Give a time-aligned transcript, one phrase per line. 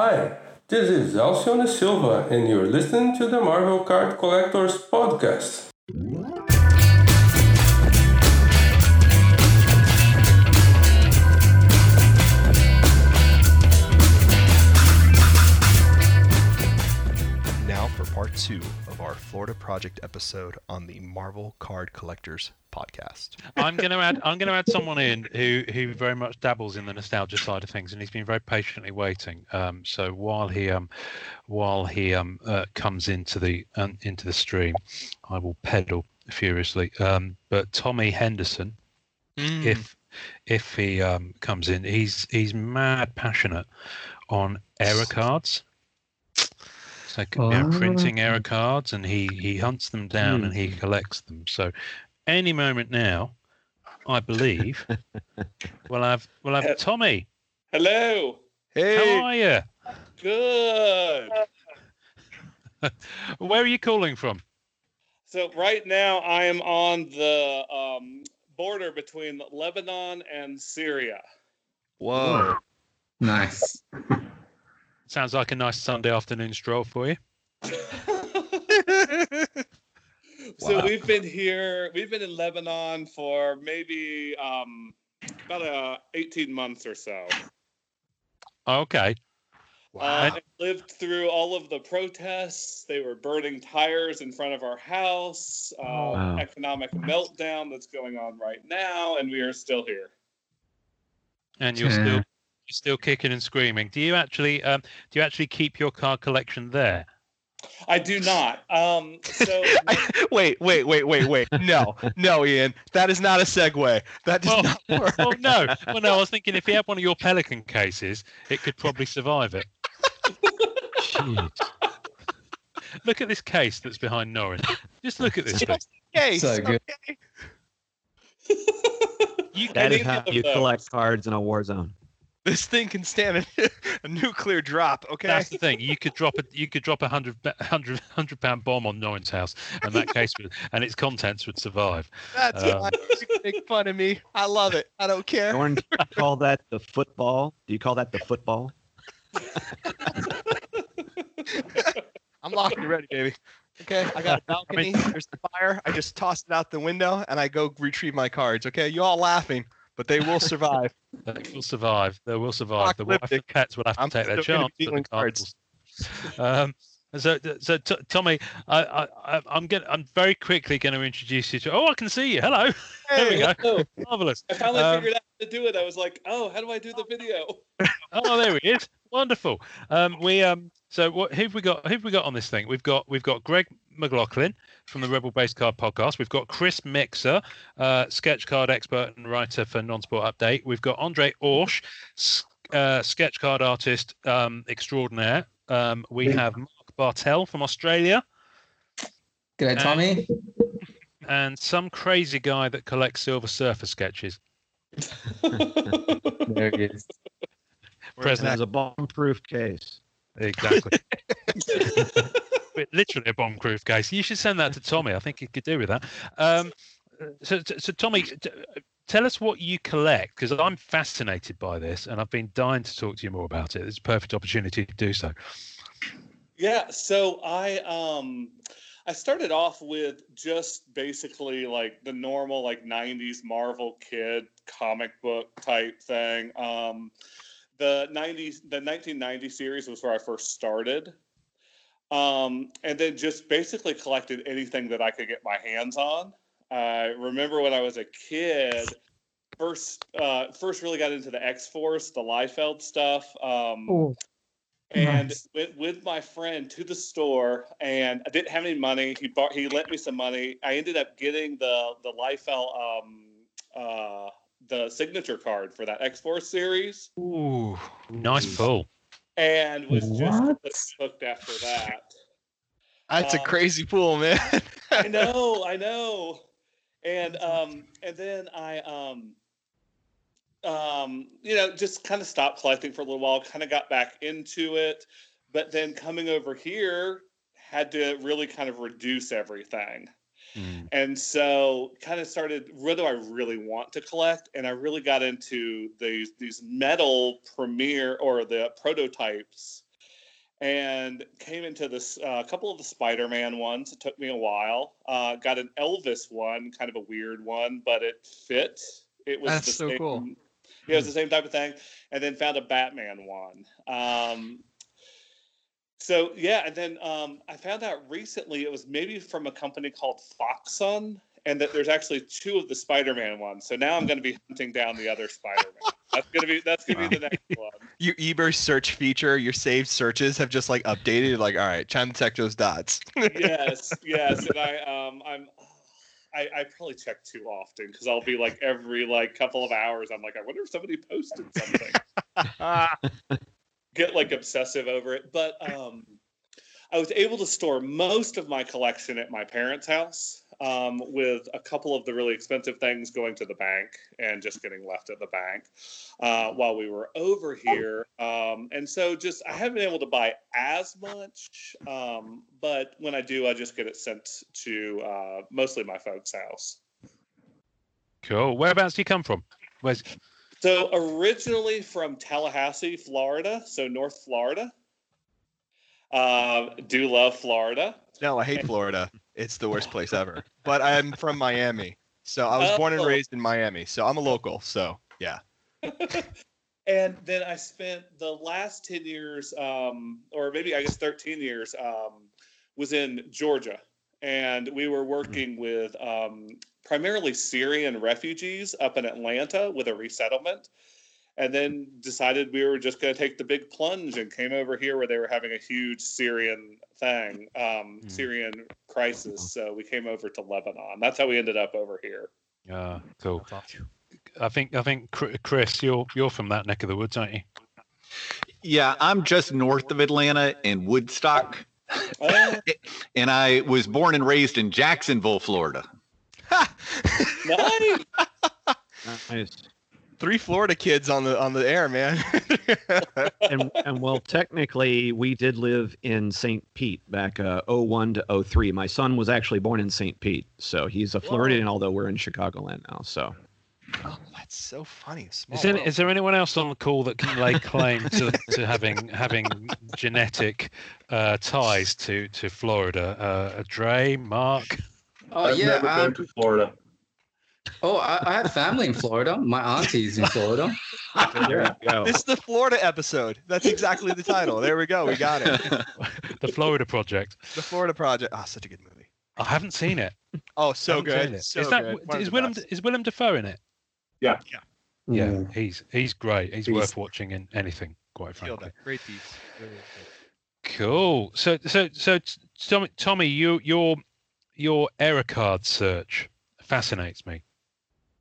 [0.00, 5.70] Hi, this is Alcione Silva, and you're listening to the Marvel Card Collectors Podcast.
[17.66, 23.30] Now for part two of our Florida Project episode on the Marvel Card Collectors Podcast.
[23.56, 24.20] I'm going to add.
[24.22, 27.64] I'm going to add someone in who who very much dabbles in the nostalgia side
[27.64, 29.44] of things, and he's been very patiently waiting.
[29.52, 30.88] Um, so while he um,
[31.46, 34.74] while he um, uh, comes into the um, into the stream,
[35.28, 36.92] I will pedal furiously.
[37.00, 38.76] Um, but Tommy Henderson,
[39.36, 39.96] if
[40.46, 43.66] if he um, comes in, he's he's mad passionate
[44.28, 45.64] on error cards.
[47.08, 51.22] So you know, printing error cards, and he he hunts them down and he collects
[51.22, 51.44] them.
[51.48, 51.72] So
[52.28, 53.32] any moment now,
[54.06, 54.86] I believe
[55.88, 57.26] we'll have we'll have Tommy.
[57.72, 58.38] Hello.
[58.76, 59.58] How are you?
[60.22, 61.30] Good.
[63.38, 64.40] Where are you calling from?
[65.24, 68.22] So right now I am on the um,
[68.56, 71.20] border between Lebanon and Syria.
[71.98, 72.56] Whoa.
[73.20, 73.82] Nice.
[75.06, 77.16] Sounds like a nice Sunday afternoon stroll for you.
[80.58, 81.90] So we've been here.
[81.94, 84.92] We've been in Lebanon for maybe um,
[85.48, 87.28] about uh, 18 months or so.
[88.66, 89.14] Okay.
[89.94, 92.84] Uh, I lived through all of the protests.
[92.84, 95.72] They were burning tires in front of our house.
[95.78, 96.38] Uh, Wow.
[96.38, 100.10] Economic meltdown that's going on right now, and we are still here.
[101.60, 101.94] And you're Yeah.
[102.02, 102.14] still
[102.66, 103.88] you're still kicking and screaming.
[103.88, 107.06] Do you actually um, do you actually keep your car collection there?
[107.88, 108.60] I do not.
[108.70, 109.62] Um, so
[110.30, 111.48] wait, wait, wait, wait, wait.
[111.60, 112.74] No, no, Ian.
[112.92, 114.02] That is not a segue.
[114.26, 115.14] That does Well, not work.
[115.18, 115.66] Oh no!
[115.86, 116.14] Well, no.
[116.14, 119.54] I was thinking if you had one of your Pelican cases, it could probably survive
[119.54, 119.66] it.
[123.04, 124.64] Look at this case that's behind Norrin.
[125.04, 125.76] Just look at this thing.
[126.14, 126.80] Case, So good.
[127.08, 127.18] okay.
[129.54, 131.92] You That is how you collect cards in a war zone.
[132.44, 133.44] This thing can stand a,
[134.04, 135.04] a nuclear drop.
[135.10, 135.28] Okay.
[135.28, 135.80] That's the thing.
[135.80, 139.28] You could drop a you could drop a hundred hundred hundred pound bomb on Norrin's
[139.28, 142.10] house, and that case would and its contents would survive.
[142.34, 142.90] That's Um, why
[143.20, 144.20] you make fun of me.
[144.34, 144.90] I love it.
[144.98, 145.52] I don't care.
[145.52, 147.54] Lauren, do you call that the football?
[147.66, 148.72] Do you call that the football?
[152.42, 153.34] I'm locked and ready, baby.
[153.82, 154.92] Okay, I got a balcony.
[154.92, 155.80] There's the fire.
[155.84, 158.66] I just toss it out the window and I go retrieve my cards.
[158.66, 159.64] Okay, you all laughing,
[159.98, 160.94] but they will survive.
[161.26, 162.18] They will survive.
[162.24, 162.96] They will survive.
[162.96, 163.46] The wife and Apocalyptic.
[163.54, 164.74] pets will have to I'm take their still chance.
[164.78, 165.54] the cards
[166.30, 166.38] cards.
[166.38, 166.74] Um,
[167.16, 168.38] so, so t- Tommy,
[168.68, 169.82] I, I, I- I'm going.
[169.88, 171.72] I'm very quickly going to introduce you to.
[171.72, 172.40] Oh, I can see you.
[172.40, 172.70] Hello.
[173.16, 173.52] There we go.
[173.64, 174.44] Oh, Marvelous.
[174.50, 175.74] I finally Um, figured out how to do it.
[175.76, 177.46] I was like, oh, how do I do the video?
[178.12, 178.88] Oh, there he is.
[179.10, 179.60] Wonderful.
[179.90, 180.70] Um, we um.
[180.88, 181.34] So what?
[181.34, 181.86] Who've we got?
[181.86, 182.68] Who've we got on this thing?
[182.68, 184.54] We've got we've got Greg McLaughlin
[184.86, 186.18] from the Rebel Base Card Podcast.
[186.18, 187.42] We've got Chris Mixer,
[187.76, 190.62] uh, sketch card expert and writer for Non-Sport Update.
[190.64, 191.82] We've got Andre Orsch,
[192.72, 195.46] uh, sketch card artist um, extraordinaire.
[195.68, 198.22] Um, we have Mark Bartel from Australia,
[199.58, 200.26] G'day, Tommy.
[201.28, 204.38] and some crazy guy that collects Silver Surfer sketches.
[205.42, 207.06] there he is.
[208.20, 210.00] President As a bomb-proof case.
[210.36, 210.98] Exactly.
[212.92, 214.12] Literally a bomb-proof case.
[214.12, 215.14] You should send that to Tommy.
[215.14, 216.04] I think he could do with that.
[216.36, 216.72] Um,
[217.42, 218.24] so, so, so, Tommy,
[219.08, 222.96] tell us what you collect because I'm fascinated by this, and I've been dying to
[222.96, 223.82] talk to you more about it.
[223.82, 225.32] It's a perfect opportunity to do so.
[226.56, 228.48] Yeah, so I um
[229.06, 235.48] I started off with just basically like the normal like 90s Marvel kid comic book
[235.60, 236.52] type thing.
[236.56, 237.10] Um
[237.78, 241.14] the 90s the 1990 series was where I first started.
[242.10, 246.32] Um and then just basically collected anything that I could get my hands on.
[246.70, 248.94] I remember when I was a kid
[249.58, 253.34] first uh first really got into the X-Force, the Liefeld stuff.
[253.42, 254.00] Um
[254.90, 255.48] and Nice.
[255.54, 259.14] went with my friend to the store and I didn't have any money.
[259.14, 260.58] He bought he lent me some money.
[260.64, 264.30] I ended up getting the the Liefeld um uh
[264.68, 267.78] the signature card for that X Force series Ooh,
[268.10, 268.88] nice pull.
[269.36, 270.58] and was What?
[270.64, 272.02] just hooked after that.
[273.10, 274.38] That's a Um, crazy pool, man.
[274.90, 276.40] I know, I know.
[277.04, 279.32] And um and then I um
[280.64, 283.88] um you know just kind of stopped collecting for a little while, kind of got
[283.88, 285.06] back into it,
[285.52, 287.22] but then coming over here
[287.54, 290.08] had to really kind of reduce everything.
[290.54, 290.88] Mm.
[290.92, 294.48] And so kind of started what do I really want to collect?
[294.54, 299.82] And I really got into these these metal premiere or the prototypes
[300.60, 303.92] and came into this a couple of the Spider-Man ones.
[303.92, 304.94] It took me a while.
[305.06, 308.80] Uh, got an Elvis one, kind of a weird one, but it fit.
[309.26, 310.28] It was That's the so same, cool.
[310.86, 311.74] Yeah, it was the same type of thing.
[312.10, 313.64] And then found a Batman one.
[313.86, 314.60] Um,
[315.98, 319.90] so yeah, and then um, I found out recently it was maybe from a company
[319.90, 323.66] called Foxon, and that there's actually two of the Spider-Man ones.
[323.66, 325.92] So now I'm going to be hunting down the other Spider-Man.
[326.12, 327.70] that's gonna be that's gonna be the next one.
[327.98, 331.38] Your eBay search feature, your saved searches have just like updated.
[331.38, 333.00] Like, all right, time to check those dots.
[333.16, 335.48] yes, yes, and I um I'm
[336.34, 340.10] I, I probably check too often because I'll be like every like couple of hours
[340.12, 341.92] I'm like I wonder if somebody posted something.
[343.98, 346.06] Get like obsessive over it, but um,
[346.92, 350.44] I was able to store most of my collection at my parents' house.
[350.60, 354.60] Um, with a couple of the really expensive things going to the bank and just
[354.60, 355.62] getting left at the bank
[356.18, 358.08] uh, while we were over here.
[358.18, 363.14] Um, and so just I haven't been able to buy as much, um, but when
[363.14, 364.28] I do, I just get it sent
[364.64, 366.80] to uh, mostly my folks' house.
[368.24, 368.58] Cool.
[368.58, 369.44] Whereabouts do you come from?
[369.82, 370.02] Where's
[370.60, 374.72] So originally from Tallahassee, Florida, so North Florida.
[376.12, 377.94] Uh, do love Florida.
[378.22, 379.10] no, I hate Florida.
[379.34, 380.42] It's the worst place ever.
[380.64, 383.06] But I'm from Miami, so I was born and Oh.
[383.06, 383.84] raised in Miami.
[383.84, 384.60] So I'm a local.
[384.60, 385.40] So yeah.
[386.86, 391.74] and then I spent the last 10 years, um, or maybe I guess 13 years,
[391.78, 392.28] um,
[392.76, 393.78] was in Georgia.
[394.22, 396.48] And we were working with um,
[396.88, 400.70] primarily Syrian refugees up in Atlanta with a resettlement.
[401.36, 404.76] And then decided we were just going to take the big plunge and came over
[404.76, 408.10] here where they were having a huge Syrian thing, um, Mm.
[408.10, 408.52] Syrian
[408.88, 409.52] crisis.
[409.52, 410.98] So we came over to Lebanon.
[411.00, 412.30] That's how we ended up over here.
[412.72, 413.46] uh, cool.
[414.40, 415.10] I think I think
[415.42, 417.40] Chris, you're you're from that neck of the woods, aren't you?
[418.62, 421.56] Yeah, I'm just north of Atlanta in Woodstock,
[422.20, 422.54] Oh,
[423.14, 425.84] and I was born and raised in Jacksonville, Florida.
[427.46, 428.04] Nice.
[429.30, 429.50] Nice.
[430.18, 432.22] Three Florida kids on the on the air, man.
[433.40, 436.62] And and well, technically, we did live in St.
[436.74, 438.72] Pete back uh, 01 to 03.
[438.72, 440.18] My son was actually born in St.
[440.20, 443.00] Pete, so he's a Floridian, although we're in Chicagoland now.
[443.02, 443.34] So
[444.04, 445.28] oh, that's so funny.
[445.30, 448.30] Small Is there, is there anyone else on the call that can lay claim to,
[448.50, 449.46] to having having
[449.96, 450.72] genetic
[451.10, 453.16] uh, ties to to Florida?
[453.18, 454.78] Uh, Dre, Mark.
[455.32, 455.66] Oh yeah, I've yeah.
[455.66, 456.72] never um, been to Florida.
[457.82, 459.36] oh, I, I have family in Florida.
[459.38, 460.72] My auntie's in Florida.
[461.48, 462.04] there you go.
[462.04, 463.40] This is the Florida episode.
[463.46, 464.60] That's exactly the title.
[464.60, 465.06] There we go.
[465.06, 465.60] We got it.
[466.40, 467.36] The Florida Project.
[467.56, 468.32] The Florida Project.
[468.32, 469.08] Ah, such a good movie.
[469.38, 470.14] I haven't seen it.
[470.56, 471.34] Oh, so good.
[471.34, 471.42] it.
[471.42, 472.20] So is that good.
[472.20, 472.66] Is the Willem best.
[472.70, 473.58] is Willem Dafoe in it?
[474.20, 474.38] Yeah.
[475.10, 475.52] Yeah, Mm.
[475.52, 476.54] he's he's great.
[476.54, 478.68] He's, He's- worth watching in anything, quite frankly.
[478.68, 478.74] it.
[478.84, 479.34] Great piece.
[479.58, 479.82] Really, really
[480.64, 480.72] good.
[480.76, 481.32] Cool.
[481.34, 483.96] So so so t- Tommy, Tommy, you your
[484.58, 486.28] your error card search
[486.60, 487.42] fascinates me.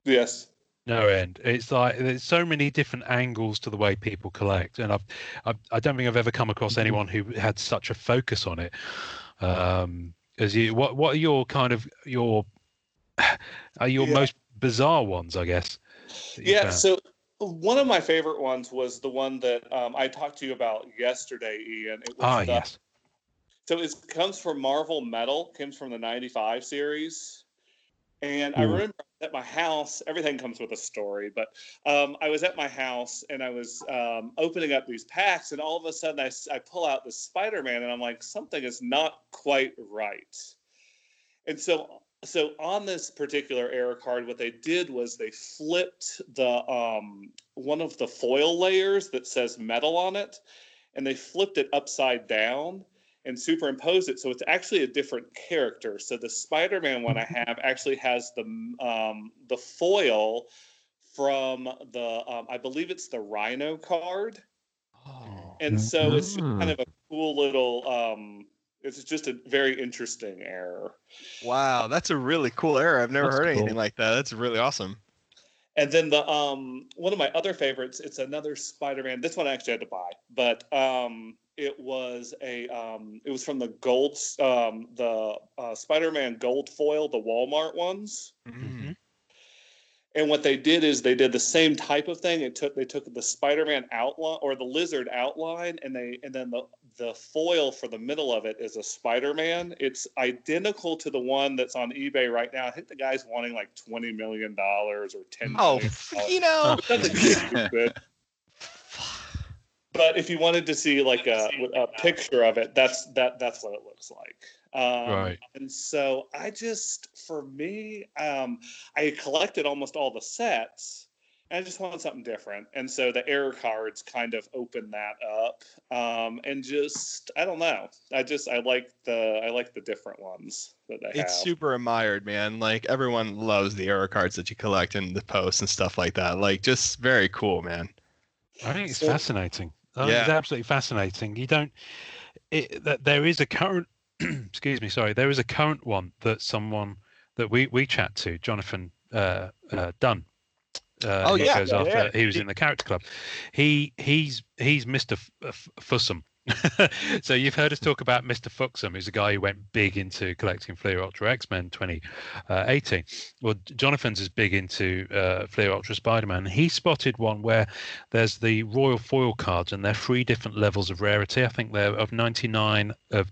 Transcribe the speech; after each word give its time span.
Yes. 0.06 0.48
No 0.86 1.08
end. 1.08 1.42
It's 1.44 1.70
like 1.70 1.98
there's 1.98 2.24
so 2.24 2.46
many 2.46 2.72
different 2.72 3.04
angles 3.10 3.60
to 3.60 3.70
the 3.70 3.76
way 3.76 3.96
people 3.98 4.32
collect, 4.32 4.80
and 4.80 4.94
I've, 4.94 5.04
I've 5.44 5.58
I 5.70 5.82
don't 5.82 5.98
think 5.98 6.08
I've 6.08 6.16
ever 6.16 6.32
come 6.32 6.50
across 6.50 6.78
anyone 6.78 7.10
who 7.10 7.24
had 7.34 7.60
such 7.60 7.90
a 7.90 7.94
focus 7.94 8.48
on 8.48 8.60
it. 8.60 8.74
Um, 9.42 10.14
as 10.40 10.56
you, 10.56 10.74
what 10.74 10.96
what 10.96 11.16
are 11.16 11.18
your 11.18 11.46
kind 11.46 11.74
of 11.74 11.86
your 12.06 12.46
are 13.80 13.90
your 13.90 14.08
Yeah. 14.08 14.14
most 14.14 14.36
bizarre 14.60 15.04
ones? 15.04 15.36
I 15.36 15.44
guess. 15.44 15.78
Yeah. 16.38 16.62
found? 16.62 16.74
So 16.76 17.00
one 17.40 17.78
of 17.78 17.86
my 17.86 18.00
favorite 18.00 18.40
ones 18.42 18.72
was 18.72 19.02
the 19.02 19.10
one 19.10 19.42
that 19.42 19.70
um, 19.74 19.94
I 19.96 20.08
talked 20.08 20.38
to 20.40 20.46
you 20.46 20.54
about 20.54 20.88
yesterday, 20.98 21.58
Ian. 21.68 22.02
It 22.04 22.18
was 22.18 22.22
Ah, 22.22 22.40
the- 22.40 22.46
yes. 22.46 22.80
So 23.68 23.80
it 23.80 23.94
comes 24.08 24.40
from 24.40 24.62
Marvel 24.62 25.02
Metal, 25.02 25.54
comes 25.58 25.78
from 25.78 25.92
the 25.92 25.98
95 25.98 26.64
series. 26.64 27.44
And 28.22 28.56
I 28.56 28.64
Hmm. 28.64 28.72
remember 28.72 28.94
at 29.22 29.34
my 29.34 29.42
house, 29.42 30.02
everything 30.08 30.38
comes 30.38 30.60
with 30.60 30.72
a 30.72 30.78
story, 30.78 31.30
but 31.36 31.50
um, 31.86 32.16
I 32.22 32.30
was 32.30 32.44
at 32.44 32.56
my 32.56 32.68
house 32.68 33.24
and 33.30 33.44
I 33.44 33.50
was 33.50 33.84
um, 33.90 34.32
opening 34.38 34.74
up 34.74 34.88
these 34.88 35.04
packs, 35.06 35.52
and 35.52 35.60
all 35.60 35.78
of 35.78 35.86
a 35.86 35.94
sudden 35.94 36.20
I, 36.20 36.32
I 36.54 36.60
pull 36.60 36.86
out 36.86 37.04
the 37.04 37.12
Spider 37.12 37.62
Man, 37.62 37.84
and 37.84 37.92
I'm 37.92 38.00
like, 38.00 38.24
something 38.24 38.64
is 38.64 38.82
not 38.82 39.20
quite 39.32 39.74
right. 39.78 40.36
And 41.46 41.60
so, 41.60 42.02
so 42.24 42.52
on 42.60 42.86
this 42.86 43.12
particular 43.12 43.70
error 43.70 43.96
card, 43.96 44.28
what 44.28 44.38
they 44.38 44.52
did 44.52 44.90
was 44.90 45.18
they 45.18 45.32
flipped 45.32 46.22
the 46.36 46.70
um, 46.72 47.32
one 47.56 47.82
of 47.82 47.98
the 47.98 48.08
foil 48.08 48.58
layers 48.58 49.10
that 49.10 49.28
says 49.28 49.60
metal 49.60 49.98
on 49.98 50.16
it, 50.16 50.38
and 50.96 51.06
they 51.06 51.16
flipped 51.16 51.58
it 51.58 51.70
upside 51.74 52.28
down 52.28 52.86
and 53.28 53.40
superimpose 53.40 54.08
it 54.08 54.20
so 54.20 54.30
it's 54.30 54.44
actually 54.48 54.84
a 54.84 54.88
different 54.88 55.26
character 55.36 56.00
so 56.00 56.18
the 56.18 56.30
spider-man 56.30 57.04
one 57.04 57.18
i 57.18 57.26
have 57.26 57.60
actually 57.62 57.96
has 57.96 58.32
the 58.36 58.42
um, 58.80 59.32
the 59.50 59.58
foil 59.58 60.46
from 61.14 61.66
the 61.92 62.24
um, 62.28 62.48
i 62.50 62.58
believe 62.58 62.90
it's 62.90 63.08
the 63.08 63.20
rhino 63.20 63.78
card 63.78 64.42
Oh. 65.10 65.56
and 65.62 65.80
so 65.80 66.14
it's 66.14 66.34
just 66.34 66.40
kind 66.60 66.70
of 66.70 66.80
a 66.80 66.86
cool 67.10 67.38
little 67.38 67.88
um 67.88 68.46
it's 68.82 69.04
just 69.04 69.28
a 69.28 69.38
very 69.48 69.80
interesting 69.80 70.42
error 70.42 70.96
Wow, 71.44 71.88
that's 71.88 72.10
a 72.10 72.18
really 72.18 72.52
cool 72.52 72.78
error. 72.78 73.00
I've 73.00 73.12
never 73.12 73.28
That's 73.28 73.40
heard 73.40 73.48
anything 73.48 73.76
like 73.76 73.96
that. 73.96 74.16
That's 74.16 74.34
really 74.34 74.60
awesome. 74.60 74.98
And 75.76 75.92
then 75.92 76.10
the 76.10 76.28
um 76.28 76.88
one 76.96 77.14
of 77.14 77.20
my 77.20 77.30
other 77.32 77.54
favorites, 77.54 78.00
it's 78.00 78.20
another 78.20 78.56
Spider-Man. 78.56 79.22
This 79.22 79.38
one 79.38 79.48
I 79.48 79.54
actually 79.54 79.74
had 79.74 79.82
to 79.82 79.88
buy, 79.88 80.10
but 80.36 80.72
um 80.74 81.38
it 81.58 81.80
was 81.80 82.34
a 82.42 82.68
um 82.70 83.20
it 83.26 83.32
was 83.32 83.44
from 83.44 83.60
the 83.60 83.70
gold 83.82 84.18
um 84.40 84.88
the 84.96 85.36
uh, 85.58 85.76
Spider-Man 85.76 86.38
gold 86.40 86.70
foil, 86.70 87.10
the 87.10 87.18
Walmart 87.18 87.76
ones. 87.76 88.34
Mm. 88.48 88.96
And 90.16 90.30
what 90.30 90.42
they 90.42 90.58
did 90.58 90.84
is 90.84 91.04
they 91.04 91.14
did 91.14 91.32
the 91.32 91.40
same 91.40 91.76
type 91.76 92.08
of 92.08 92.20
thing. 92.20 92.42
It 92.42 92.56
took 92.56 92.76
they 92.76 92.86
took 92.86 93.14
the 93.14 93.22
Spider-Man 93.22 93.86
outline 93.92 94.40
or 94.42 94.56
the 94.56 94.64
lizard 94.64 95.08
outline, 95.12 95.78
and 95.84 95.96
they 95.96 96.18
and 96.24 96.34
then 96.34 96.50
the 96.50 96.64
the 96.98 97.14
foil 97.14 97.72
for 97.72 97.88
the 97.88 98.00
middle 98.00 98.34
of 98.34 98.46
it 98.46 98.56
is 98.60 98.78
a 98.78 98.84
Spider-Man. 98.84 99.76
It's 99.80 100.08
identical 100.18 100.98
to 100.98 101.12
the 101.12 101.20
one 101.20 101.56
that's 101.56 101.76
on 101.76 101.92
eBay 101.92 102.32
right 102.32 102.52
now. 102.52 102.66
I 102.66 102.72
think 102.72 102.88
the 102.88 102.96
guy's 102.96 103.26
wanting 103.28 103.54
like 103.54 103.70
twenty 103.76 104.12
million 104.12 104.56
dollars 104.56 105.14
or 105.14 105.22
ten. 105.30 105.56
Oh, 105.60 105.76
million 105.76 105.88
f- 105.88 106.10
dollars. 106.12 106.32
you 106.32 106.40
know. 106.40 107.90
Nothing 109.98 110.04
stupid. 110.06 110.14
but 110.14 110.18
if 110.20 110.30
you 110.30 110.40
wanted 110.40 110.66
to 110.68 110.76
see 110.76 111.02
like 111.02 111.28
a, 111.28 111.50
a 111.76 111.88
picture 112.00 112.44
of 112.44 112.58
it, 112.58 112.76
that's 112.76 113.06
that 113.14 113.40
that's 113.40 113.64
what 113.64 113.74
it 113.74 113.82
looks 113.86 114.12
like. 114.12 114.36
Um, 114.74 115.10
Right. 115.10 115.40
And 115.56 115.72
so 115.72 116.28
I 116.38 116.52
just, 116.52 117.08
for 117.26 117.44
me, 117.44 118.06
um, 118.20 118.60
I 118.96 119.16
collected 119.22 119.66
almost 119.66 119.96
all 119.96 120.12
the 120.14 120.22
sets. 120.22 121.06
And 121.50 121.62
I 121.62 121.66
just 121.66 121.80
wanted 121.80 122.02
something 122.02 122.24
different, 122.24 122.68
and 122.74 122.92
so 122.92 123.10
the 123.14 123.26
error 123.26 123.54
cards 123.54 124.02
kind 124.02 124.34
of 124.34 124.50
open 124.54 124.92
that 124.92 125.14
up, 125.26 125.64
um, 125.98 126.42
and 126.44 126.62
just 126.62 127.32
I 127.38 127.46
don't 127.46 127.58
know. 127.60 127.88
I 128.12 128.22
just 128.24 128.50
I 128.50 128.60
like 128.60 128.90
the 129.06 129.40
I 129.46 129.50
like 129.50 129.74
the 129.74 129.80
different 129.80 130.20
ones 130.22 130.74
that 130.90 131.00
they 131.02 131.08
It's 131.08 131.18
have. 131.20 131.26
It's 131.28 131.42
super 131.44 131.74
admired, 131.74 132.26
man. 132.26 132.60
Like 132.60 132.86
everyone 132.88 133.38
loves 133.38 133.76
the 133.76 133.88
error 133.88 134.10
cards 134.10 134.36
that 134.36 134.50
you 134.50 134.58
collect 134.58 134.96
and 134.96 135.16
the 135.16 135.22
posts 135.22 135.62
and 135.62 135.70
stuff 135.70 135.98
like 135.98 136.16
that. 136.16 136.38
Like 136.38 136.64
just 136.64 137.00
very 137.00 137.30
cool, 137.30 137.62
man. 137.62 137.88
I 138.66 138.74
think 138.74 138.90
it's 138.90 139.00
So- 139.00 139.08
fascinating. 139.08 139.72
I 139.98 140.06
think 140.06 140.20
it's 140.20 140.30
absolutely 140.30 140.64
fascinating. 140.64 141.36
You 141.36 141.48
don't. 141.48 141.72
It, 142.52 142.84
that 142.84 143.04
there 143.04 143.26
is 143.26 143.40
a 143.40 143.46
current. 143.46 143.88
excuse 144.20 144.82
me. 144.82 144.90
Sorry. 144.90 145.14
There 145.14 145.30
is 145.30 145.40
a 145.40 145.44
current 145.44 145.86
one 145.86 146.12
that 146.22 146.42
someone 146.42 146.96
that 147.36 147.52
we 147.52 147.68
we 147.68 147.86
chat 147.86 148.16
to, 148.16 148.38
Jonathan 148.40 148.92
uh, 149.14 149.50
uh, 149.72 149.92
Dunn. 150.00 150.26
Uh, 151.04 151.24
Oh, 151.28 151.36
yeah, 151.36 151.60
goes 151.60 151.72
yeah, 151.72 151.78
after 151.78 151.90
yeah. 151.90 152.10
he 152.14 152.26
was 152.26 152.38
in 152.38 152.48
the 152.48 152.56
character 152.56 152.84
club. 152.84 153.04
He 153.52 153.94
he's 153.98 154.44
he's 154.58 154.86
Mr. 154.86 155.14
F- 155.14 155.30
F- 155.46 155.70
Fussum. 155.80 156.24
so 157.22 157.34
you've 157.34 157.56
heard 157.56 157.74
us 157.74 157.80
talk 157.80 158.02
about 158.02 158.24
Mr. 158.24 158.50
Fuxum, 158.50 158.94
who's 158.94 159.08
a 159.08 159.12
guy 159.12 159.34
who 159.34 159.42
went 159.42 159.58
big 159.74 159.98
into 159.98 160.36
collecting 160.36 160.76
Fleer 160.76 161.02
Ultra 161.02 161.32
X 161.32 161.50
Men 161.50 161.70
2018. 161.70 163.04
Well, 163.42 163.56
Jonathan's 163.76 164.20
is 164.20 164.30
big 164.30 164.54
into 164.54 165.08
uh, 165.12 165.48
Fleer 165.48 165.72
Ultra 165.72 165.96
Spider 165.96 166.28
Man. 166.28 166.46
He 166.46 166.70
spotted 166.70 167.18
one 167.18 167.42
where 167.42 167.68
there's 168.12 168.38
the 168.38 168.64
Royal 168.64 168.98
Foil 168.98 169.34
cards, 169.34 169.74
and 169.74 169.84
they're 169.84 169.94
three 169.94 170.24
different 170.24 170.58
levels 170.58 170.90
of 170.90 171.02
rarity. 171.02 171.44
I 171.44 171.50
think 171.50 171.74
they're 171.74 171.96
of 171.96 172.12
99, 172.12 172.94
of 173.12 173.32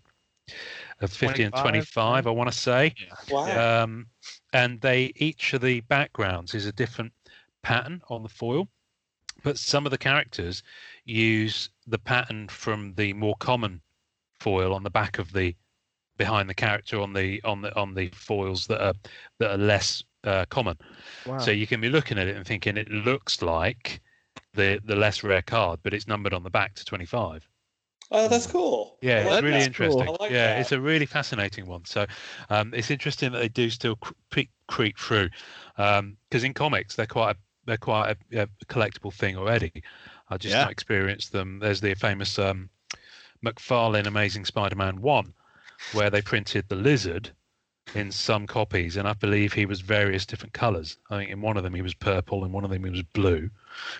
of 1.01 1.12
50 1.12 1.43
and 1.43 1.53
25, 1.53 1.62
25, 1.63 2.27
I 2.27 2.29
want 2.29 2.51
to 2.51 2.57
say. 2.57 2.93
wow. 3.29 3.84
Um, 3.84 4.07
and 4.53 4.79
they 4.81 5.12
each 5.15 5.53
of 5.53 5.62
the 5.62 5.81
backgrounds 5.81 6.53
is 6.53 6.65
a 6.65 6.72
different 6.72 7.12
pattern 7.63 8.01
on 8.10 8.24
the 8.24 8.29
foil, 8.29 8.69
but 9.43 9.57
some 9.57 9.86
of 9.86 9.91
the 9.91 9.98
characters 9.98 10.63
use 11.06 11.70
the 11.88 12.00
pattern 12.00 12.48
from 12.48 12.94
the 12.96 13.14
more 13.14 13.36
common 13.40 13.82
foil 14.40 14.74
on 14.74 14.84
the 14.84 14.90
back 14.90 15.20
of 15.20 15.32
the 15.34 15.56
behind 16.18 16.50
the 16.50 16.54
character 16.54 17.00
on 17.00 17.14
the 17.14 17.42
on 17.44 17.62
the 17.62 17.76
on 17.76 17.94
the 17.94 18.10
foils 18.10 18.68
that 18.68 18.82
are 18.82 18.94
that 19.40 19.52
are 19.52 19.58
less 19.58 20.04
uh, 20.24 20.46
common. 20.50 20.78
Wow. 21.26 21.38
So 21.40 21.52
you 21.52 21.68
can 21.68 21.82
be 21.82 21.90
looking 21.90 22.18
at 22.18 22.28
it 22.28 22.36
and 22.36 22.46
thinking 22.46 22.78
it 22.78 22.90
looks 22.90 23.42
like 23.42 24.02
the 24.54 24.80
the 24.86 24.96
less 24.96 25.24
rare 25.24 25.42
card, 25.42 25.80
but 25.84 25.94
it's 25.94 26.08
numbered 26.08 26.34
on 26.34 26.44
the 26.44 26.50
back 26.50 26.76
to 26.76 26.86
25. 26.86 27.48
oh, 28.12 28.28
that's 28.28 28.48
cool. 28.48 28.98
Yeah, 29.02 29.28
I 29.30 29.34
it's 29.34 29.42
really 29.42 29.64
interesting. 29.64 30.08
I 30.08 30.12
like 30.12 30.32
yeah, 30.32 30.48
that. 30.48 30.60
it's 30.62 30.72
a 30.72 30.80
really 30.80 31.06
fascinating 31.06 31.66
one. 31.66 31.86
So 31.86 32.06
um, 32.50 32.74
it's 32.74 32.92
interesting 32.92 33.32
that 33.32 33.40
they 33.40 33.50
do 33.50 33.70
still 33.70 33.96
cre- 33.98 34.42
creep 34.68 34.98
through 34.98 35.30
because 35.76 36.44
in 36.44 36.54
comics 36.54 36.96
they're 36.96 37.06
quite 37.06 37.36
a, 37.36 37.40
they're 37.66 37.78
quite 37.78 38.16
a, 38.32 38.44
a 38.44 38.48
collectible 38.68 39.14
thing 39.14 39.38
already. 39.38 39.72
I 40.29 40.38
just 40.38 40.53
Yeah. 40.53 40.63
not 40.63 40.72
experienced 40.72 41.32
them. 41.32 41.60
There's 41.60 41.82
the 41.82 41.94
famous 41.96 42.39
um, 42.39 42.70
McFarlane 43.44 44.08
Amazing 44.08 44.46
Spider-Man 44.46 45.01
one, 45.01 45.34
where 45.94 46.10
they 46.10 46.22
printed 46.22 46.67
the 46.67 46.75
lizard 46.75 47.32
in 47.94 48.12
some 48.12 48.48
copies, 48.48 48.98
and 48.98 49.08
I 49.08 49.13
believe 49.13 49.53
he 49.53 49.65
was 49.65 49.82
various 49.82 50.25
different 50.25 50.53
colours. 50.53 50.98
I 51.10 51.17
think 51.17 51.32
in 51.32 51.41
one 51.41 51.58
of 51.58 51.63
them 51.63 51.74
he 51.74 51.82
was 51.82 51.94
purple, 51.94 52.44
and 52.44 52.51
one 52.53 52.63
of 52.65 52.70
them 52.72 52.84
he 52.84 52.89
was 52.89 53.03
blue. 53.03 53.50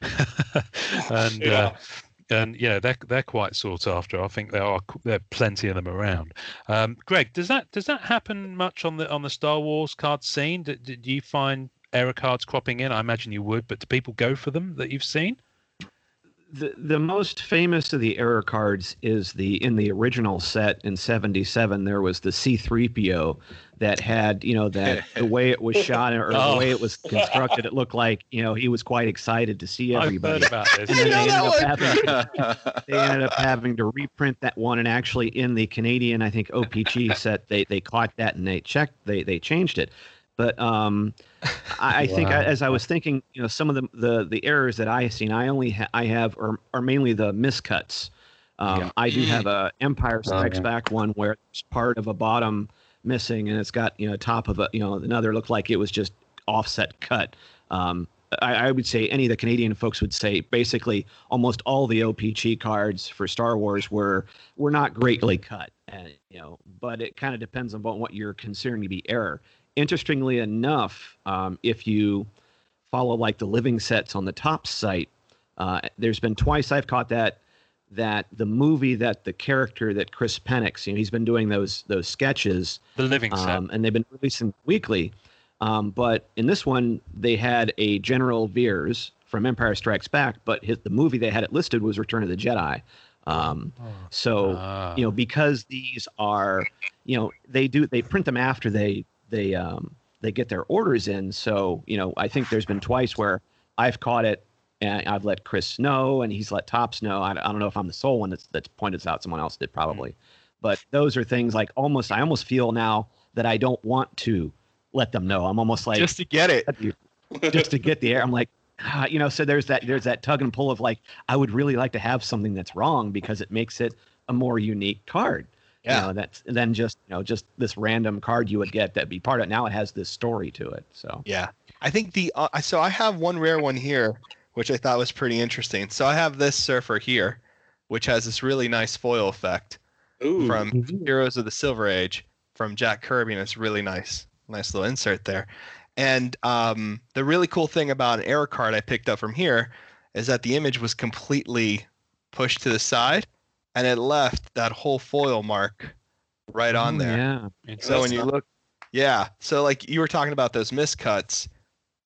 and 1.10 1.48
uh, 1.48 1.72
Yeah. 1.72 1.78
and 2.30 2.56
yeah, 2.56 2.80
they're 2.80 2.98
they're 3.08 3.24
quite 3.24 3.56
sought 3.56 3.88
after. 3.88 4.22
I 4.22 4.28
think 4.28 4.52
there 4.52 4.64
are 4.64 4.82
there 5.04 5.18
are 5.18 5.26
plenty 5.30 5.68
of 5.68 5.76
them 5.76 5.88
around. 5.88 6.34
Um, 6.68 6.98
Greg, 7.06 7.32
does 7.34 7.48
that 7.48 7.72
does 7.72 7.86
that 7.86 8.02
happen 8.02 8.56
much 8.58 8.84
on 8.84 8.98
the 8.98 9.10
on 9.10 9.22
the 9.22 9.30
Star 9.30 9.60
Wars 9.60 9.94
card 9.94 10.24
scene? 10.24 10.64
Do, 10.64 10.76
do 10.76 11.12
you 11.12 11.22
find 11.22 11.70
error 11.94 12.14
cards 12.14 12.44
cropping 12.46 12.80
in? 12.80 12.92
I 12.92 13.00
imagine 13.00 13.32
you 13.32 13.44
would, 13.44 13.68
but 13.68 13.80
do 13.80 13.86
people 13.86 14.14
go 14.14 14.36
for 14.36 14.52
them 14.52 14.76
that 14.78 14.90
you've 14.90 15.04
seen? 15.04 15.38
The 16.58 16.74
the 16.78 17.00
most 17.00 17.42
famous 17.42 17.92
of 17.92 18.00
the 18.00 18.18
error 18.18 18.42
cards 18.42 18.96
is 19.02 19.34
the 19.34 19.62
in 19.62 19.76
the 19.76 19.92
original 19.92 20.40
set 20.40 20.80
in 20.86 20.96
77 20.96 21.84
there 21.84 22.02
was 22.02 22.22
the 22.22 22.30
C3PO 22.30 23.38
that 23.80 24.00
had 24.00 24.42
you 24.44 24.54
know 24.54 24.70
that 24.70 25.04
the 25.16 25.26
way 25.26 25.50
it 25.50 25.62
was 25.62 25.76
shot 25.76 26.14
or 26.14 26.32
Oh. 26.34 26.54
the 26.54 26.58
way 26.58 26.70
it 26.70 26.80
was 26.80 26.98
oh. 27.04 27.10
constructed 27.10 27.66
it 27.66 27.74
looked 27.74 27.94
like 27.94 28.24
you 28.32 28.42
know 28.42 28.54
he 28.54 28.70
was 28.70 28.84
quite 28.84 29.10
excited 29.10 29.60
to 29.60 29.68
see 29.68 29.96
everybody 29.96 30.46
about 30.46 30.68
this. 30.78 30.90
and 30.90 30.98
then 30.98 31.10
they 31.10 31.30
ended, 31.30 31.36
up 31.36 31.60
having, 31.60 32.84
they 32.88 32.98
ended 32.98 33.24
up 33.24 33.34
having 33.34 33.76
to 33.76 33.86
reprint 33.86 34.40
that 34.40 34.58
one 34.58 34.80
and 34.80 34.88
actually 34.88 35.28
in 35.28 35.56
the 35.56 35.68
Canadian 35.68 36.22
I 36.22 36.30
think 36.30 36.48
OPC 36.50 37.16
set 37.18 37.50
they 37.50 37.66
they 37.66 37.82
caught 37.82 38.16
that 38.16 38.36
and 38.36 38.48
they 38.48 38.62
checked 38.62 38.94
they 39.06 39.24
they 39.24 39.40
changed 39.40 39.78
it 39.78 39.92
but 40.38 40.58
um 40.60 41.14
I, 41.80 42.02
I 42.04 42.08
think 42.08 42.30
I, 42.30 42.44
as 42.44 42.62
I 42.62 42.70
was 42.70 42.86
thinking, 42.86 43.22
you 43.34 43.42
know, 43.42 43.48
some 43.48 43.70
of 43.70 43.76
the 43.76 43.88
the, 43.94 44.26
the 44.26 44.46
errors 44.46 44.78
that 44.78 44.88
I 44.88 45.04
have 45.04 45.14
seen, 45.14 45.32
I 45.32 45.48
only 45.48 45.72
ha- 45.72 45.88
I 45.94 46.06
have 46.06 46.38
are, 46.38 46.60
are 46.74 46.82
mainly 46.82 47.14
the 47.14 47.34
miscuts. 47.34 48.10
Um, 48.60 48.80
Yeah. 48.80 48.92
I 48.98 49.10
do 49.10 49.22
have 49.24 49.46
a 49.48 49.72
Empire 49.82 50.22
Oh, 50.26 50.28
Strikes 50.28 50.58
yeah. 50.58 50.64
Back 50.64 50.92
one 50.92 51.10
where 51.12 51.36
it's 51.52 51.62
part 51.64 51.98
of 51.98 52.08
a 52.08 52.14
bottom 52.14 52.70
missing, 53.04 53.50
and 53.50 53.60
it's 53.60 53.72
got 53.72 54.00
you 54.00 54.10
know 54.10 54.16
top 54.16 54.48
of 54.48 54.60
a 54.60 54.70
you 54.74 54.80
know 54.80 54.96
another 54.96 55.34
looked 55.34 55.50
like 55.50 55.70
it 55.70 55.78
was 55.78 55.92
just 55.92 56.14
offset 56.48 57.00
cut. 57.02 57.36
Um, 57.72 58.08
I, 58.42 58.56
I 58.56 58.72
would 58.72 58.86
say 58.86 59.08
any 59.10 59.26
of 59.26 59.30
the 59.30 59.38
Canadian 59.38 59.74
folks 59.74 60.02
would 60.02 60.14
say 60.14 60.42
basically 60.42 61.06
almost 61.30 61.62
all 61.66 61.88
the 61.88 62.02
OPC 62.02 62.60
cards 62.60 63.08
for 63.08 63.28
Star 63.28 63.58
Wars 63.58 63.92
were 63.92 64.26
were 64.58 64.72
not 64.72 64.94
greatly 64.94 65.38
cut, 65.38 65.72
and 65.88 66.14
you 66.30 66.40
know, 66.40 66.58
but 66.80 67.02
it 67.02 67.16
kind 67.16 67.34
of 67.34 67.40
depends 67.40 67.74
on 67.74 67.82
what 67.82 68.14
you're 68.14 68.34
considering 68.34 68.82
to 68.82 68.90
be 68.90 69.08
error 69.10 69.42
interestingly 69.76 70.40
enough, 70.40 71.18
um, 71.26 71.60
if 71.64 71.86
you 71.88 72.26
follow 72.92 73.16
like 73.16 73.38
the 73.38 73.46
living 73.48 73.80
sets 73.80 74.16
on 74.16 74.26
the 74.26 74.32
Topps 74.32 74.70
site, 74.70 75.10
uh, 75.58 75.82
there's 75.98 76.20
been 76.20 76.36
twice 76.36 76.72
I've 76.72 76.88
caught 76.88 77.10
that 77.10 77.40
that 77.92 78.26
the 78.36 78.46
movie 78.46 78.96
that 78.96 79.24
the 79.24 79.32
character 79.34 79.94
that 79.94 80.12
Chris 80.12 80.40
Penix, 80.40 80.86
you 80.88 80.94
know, 80.94 80.98
he's 80.98 81.10
been 81.12 81.24
doing 81.26 81.50
those 81.50 81.84
those 81.88 82.08
sketches, 82.08 82.80
The 82.96 83.04
living 83.04 83.36
set. 83.36 83.50
um, 83.50 83.70
and 83.72 83.84
they've 83.86 83.94
been 83.94 84.06
releasing 84.12 84.54
weekly. 84.66 85.12
Um, 85.62 85.92
but 85.92 86.28
in 86.36 86.48
this 86.48 86.66
one, 86.66 87.00
they 87.18 87.36
had 87.38 87.74
a 87.78 88.00
General 88.00 88.48
Veers 88.48 89.12
from 89.26 89.46
Empire 89.46 89.74
Strikes 89.76 90.08
Back, 90.08 90.36
but 90.46 90.64
his, 90.66 90.78
the 90.80 90.90
movie 90.90 91.18
they 91.18 91.30
had 91.30 91.44
it 91.44 91.54
listed 91.54 91.82
was 91.82 91.98
Return 91.98 92.24
of 92.24 92.30
the 92.30 92.36
Jedi. 92.36 92.82
Um, 93.28 93.72
so 94.10 94.56
Ah. 94.58 94.94
you 94.96 95.04
know 95.04 95.12
because 95.12 95.64
these 95.66 96.08
are 96.20 96.66
you 97.06 97.18
know 97.18 97.32
they 97.48 97.68
do 97.68 97.88
they 97.88 98.02
print 98.02 98.26
them 98.26 98.38
after 98.38 98.70
they 98.70 99.06
they 99.30 99.56
um 99.56 99.96
they 100.22 100.32
get 100.32 100.50
their 100.50 100.64
orders 100.64 101.08
in 101.08 101.32
so 101.32 101.84
you 101.86 101.98
know 101.98 102.14
i 102.18 102.28
think 102.28 102.50
there's 102.50 102.66
been 102.66 102.80
twice 102.80 103.18
where 103.18 103.42
i've 103.78 104.00
caught 104.00 104.26
it 104.26 104.46
and 104.82 105.08
i've 105.08 105.26
let 105.26 105.44
chris 105.44 105.80
know 105.80 106.22
and 106.22 106.32
he's 106.32 106.52
let 106.52 106.68
Topps 106.68 107.02
know 107.02 107.22
i, 107.22 107.32
I 107.32 107.34
don't 107.34 107.60
know 107.60 107.68
if 107.68 107.78
i'm 107.78 107.88
the 107.88 107.94
sole 107.94 108.20
one 108.20 108.30
that's 108.30 108.48
that's 108.52 108.68
pointed 108.68 109.02
this 109.02 109.08
out 109.08 109.24
someone 109.24 109.40
else 109.40 109.58
did 109.58 109.72
probably 109.72 110.16
but 110.62 110.84
those 110.92 111.16
are 111.18 111.24
things 111.24 111.54
like 111.54 111.70
almost 111.76 112.12
i 112.12 112.20
almost 112.20 112.46
feel 112.46 112.72
now 112.72 113.08
that 113.34 113.46
i 113.46 113.58
don't 113.58 113.84
want 113.84 114.16
to 114.18 114.52
let 114.94 115.12
them 115.12 115.28
know 115.28 115.46
i'm 115.46 115.60
almost 115.60 115.88
like 115.88 116.00
just 116.00 116.18
to 116.18 116.26
get 116.26 116.50
it. 116.50 116.66
just 117.52 117.72
to 117.72 117.80
get 117.80 118.02
the 118.02 118.14
air. 118.14 118.22
I'm 118.22 118.32
like, 118.32 118.50
ah, 118.80 119.06
you 119.10 119.20
know, 119.20 119.30
so 119.30 119.46
there's 119.46 119.66
that 119.68 119.86
there's 119.86 120.04
that 120.04 120.24
tug 120.24 120.42
and 120.42 120.52
pull 120.52 120.72
of 120.72 120.80
like, 120.80 121.00
I 121.30 121.36
would 121.36 121.52
really 121.52 121.76
like 121.76 121.92
to 121.94 122.00
have 122.00 122.24
something 122.24 122.54
that's 122.54 122.76
wrong 122.76 123.12
because 123.12 123.42
it 123.42 123.52
makes 123.52 123.82
it 123.82 123.94
a 124.30 124.34
more 124.34 124.60
unique 124.60 125.06
card. 125.06 125.48
Yeah. 125.86 126.02
You 126.02 126.08
know, 126.08 126.14
that's 126.14 126.44
than 126.46 126.74
just 126.74 126.98
you 127.08 127.16
know 127.16 127.24
just 127.24 127.46
this 127.58 127.78
random 127.78 128.20
card 128.20 128.50
you 128.50 128.60
would 128.60 128.72
get 128.72 128.94
that 128.96 129.08
be 129.08 129.20
part 129.20 129.40
of 129.40 129.46
it. 129.46 129.50
Now 129.50 129.66
it 129.66 129.72
has 129.72 129.92
this 129.92 130.10
story 130.10 130.52
to 130.52 130.68
it. 130.70 130.84
So 130.92 131.22
Yeah, 131.26 131.50
I 131.82 131.90
think 131.90 132.14
the 132.14 132.32
uh, 132.36 132.60
so 132.62 132.82
I 132.82 132.90
have 132.90 133.18
one 133.18 133.38
rare 133.38 133.60
one 133.60 133.76
here, 133.76 134.20
which 134.54 134.72
I 134.72 134.78
thought 134.78 134.98
was 134.98 135.12
pretty 135.12 135.40
interesting. 135.40 135.90
So 135.90 136.06
I 136.06 136.16
have 136.16 136.38
this 136.38 136.56
surfer 136.56 136.98
here, 136.98 137.40
which 137.88 138.06
has 138.08 138.26
this 138.26 138.42
really 138.42 138.68
nice 138.68 138.98
foil 138.98 139.30
effect 139.30 139.78
Ooh. 140.24 140.48
from 140.48 140.72
Heroes 141.06 141.38
of 141.38 141.46
the 141.46 141.52
Silver 141.52 141.88
Age 141.88 142.26
from 142.56 142.76
Jack 142.76 143.02
Kirby, 143.02 143.34
and 143.34 143.42
it's 143.42 143.58
really 143.58 143.82
nice, 143.82 144.28
nice 144.48 144.74
little 144.74 144.90
insert 144.90 145.26
there. 145.26 145.48
And 145.98 146.36
um, 146.44 147.00
the 147.14 147.24
really 147.24 147.48
cool 147.48 147.68
thing 147.68 147.92
about 147.92 148.20
an 148.20 148.26
error 148.26 148.48
card 148.48 148.74
I 148.74 148.82
picked 148.82 149.08
up 149.08 149.20
from 149.20 149.34
here 149.34 149.72
is 150.14 150.28
that 150.28 150.44
the 150.44 150.56
image 150.56 150.80
was 150.80 150.94
completely 150.94 151.86
pushed 152.32 152.62
to 152.64 152.70
the 152.70 152.80
side, 152.80 153.28
and 153.76 153.86
it 153.86 153.98
left 153.98 154.54
that 154.56 154.72
whole 154.72 154.98
foil 154.98 155.44
mark 155.44 155.96
right 156.54 156.76
on 156.76 156.96
Oh, 156.96 157.00
there. 157.00 157.18
Yeah. 157.66 157.76
So 157.80 158.02
when 158.02 158.12
you 158.12 158.24
look, 158.24 158.46
yeah. 158.92 159.30
So 159.40 159.64
like 159.64 159.88
you 159.90 160.00
were 160.00 160.08
talking 160.08 160.34
about 160.34 160.54
those 160.54 160.72
miscuts, 160.72 161.48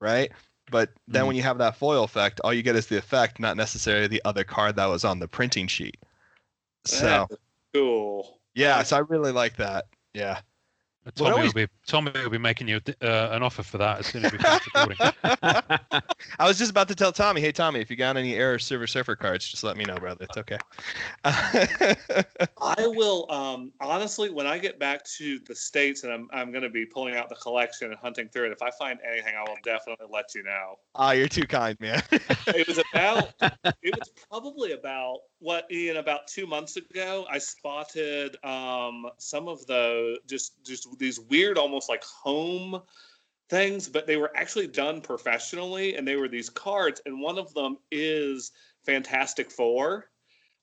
right? 0.02 0.32
But 0.72 0.92
then 1.08 1.24
Mhm. 1.24 1.28
when 1.28 1.36
you 1.36 1.44
have 1.44 1.58
that 1.60 1.78
foil 1.78 2.04
effect, 2.04 2.42
all 2.44 2.54
you 2.54 2.64
get 2.64 2.76
is 2.76 2.88
the 2.88 2.98
effect, 2.98 3.40
not 3.40 3.58
necessarily 3.58 4.08
the 4.08 4.22
other 4.26 4.44
card 4.44 4.76
that 4.76 4.86
was 4.86 5.06
on 5.06 5.20
the 5.20 5.28
printing 5.28 5.68
sheet. 5.68 5.98
So 6.86 7.28
That's 7.30 7.42
cool. 7.74 8.40
yeah, 8.56 8.84
so 8.84 8.98
I 8.98 9.00
really 9.00 9.32
like 9.32 9.56
that. 9.58 9.86
Yeah. 10.14 10.42
Tommy 11.16 11.32
always- 11.32 11.54
will 11.54 11.66
be 11.66 11.68
Tommy 11.88 12.12
will 12.14 12.30
be 12.30 12.38
making 12.38 12.68
you 12.68 12.80
uh, 13.02 13.30
an 13.32 13.42
offer 13.42 13.64
for 13.64 13.78
that 13.78 14.00
as 14.00 14.08
soon 14.08 14.26
as 14.26 14.32
we 14.32 14.38
finish 14.38 14.68
recording. 14.76 14.98
I 16.38 16.48
was 16.48 16.58
just 16.58 16.70
about 16.72 16.88
to 16.90 16.96
tell 16.96 17.12
Tommy, 17.12 17.42
hey 17.42 17.52
Tommy, 17.52 17.80
if 17.80 17.90
you 17.90 17.96
got 17.96 18.18
any 18.18 18.36
Air 18.36 18.60
server 18.60 18.86
Surfer 18.86 19.16
cards, 19.16 19.48
just 19.48 19.64
let 19.64 19.78
me 19.78 19.86
know, 19.86 19.96
brother. 19.98 20.26
It's 20.26 20.38
okay. 20.38 20.58
I 21.24 22.76
will 22.80 23.32
um, 23.32 23.72
honestly 23.82 24.30
when 24.30 24.46
I 24.46 24.58
get 24.60 24.78
back 24.80 25.04
to 25.18 25.40
the 25.48 25.56
states 25.56 26.04
and 26.04 26.14
I'm 26.14 26.28
I'm 26.32 26.52
going 26.52 26.64
to 26.64 26.70
be 26.70 26.86
pulling 26.86 27.16
out 27.16 27.30
the 27.30 27.36
collection 27.36 27.92
and 27.92 28.00
hunting 28.00 28.30
through 28.30 28.48
it. 28.48 28.52
If 28.52 28.62
I 28.62 28.70
find 28.78 29.00
anything, 29.10 29.36
I 29.36 29.42
will 29.42 29.58
definitely 29.64 30.08
let 30.10 30.36
you 30.36 30.44
know. 30.44 30.76
Ah, 30.96 31.12
you're 31.12 31.28
too 31.28 31.48
kind, 31.48 31.80
man. 31.80 32.02
It 32.12 32.68
was 32.68 32.80
about 32.94 33.34
it 33.82 33.98
was 33.98 34.12
probably 34.30 34.74
about 34.74 35.20
what 35.40 35.72
Ian 35.72 35.98
about 35.98 36.28
two 36.28 36.46
months 36.46 36.76
ago. 36.76 37.26
I 37.30 37.38
spotted 37.38 38.38
um, 38.44 39.08
some 39.18 39.48
of 39.48 39.66
the 39.68 40.18
just 40.28 40.64
just 40.66 40.88
these 41.00 41.20
weird 41.20 41.58
almost 41.58 41.90
like 41.90 42.04
home 42.04 42.82
things, 43.50 43.90
but 43.90 44.06
they 44.06 44.18
were 44.18 44.32
actually 44.36 44.68
done 44.68 45.02
professionally, 45.02 45.96
and 45.96 46.08
they 46.08 46.16
were 46.16 46.28
these 46.28 46.50
cards, 46.50 47.02
and 47.06 47.20
one 47.20 47.40
of 47.40 47.54
them 47.54 47.78
is 47.92 48.52
Fantastic 48.86 49.50
Four. 49.52 50.12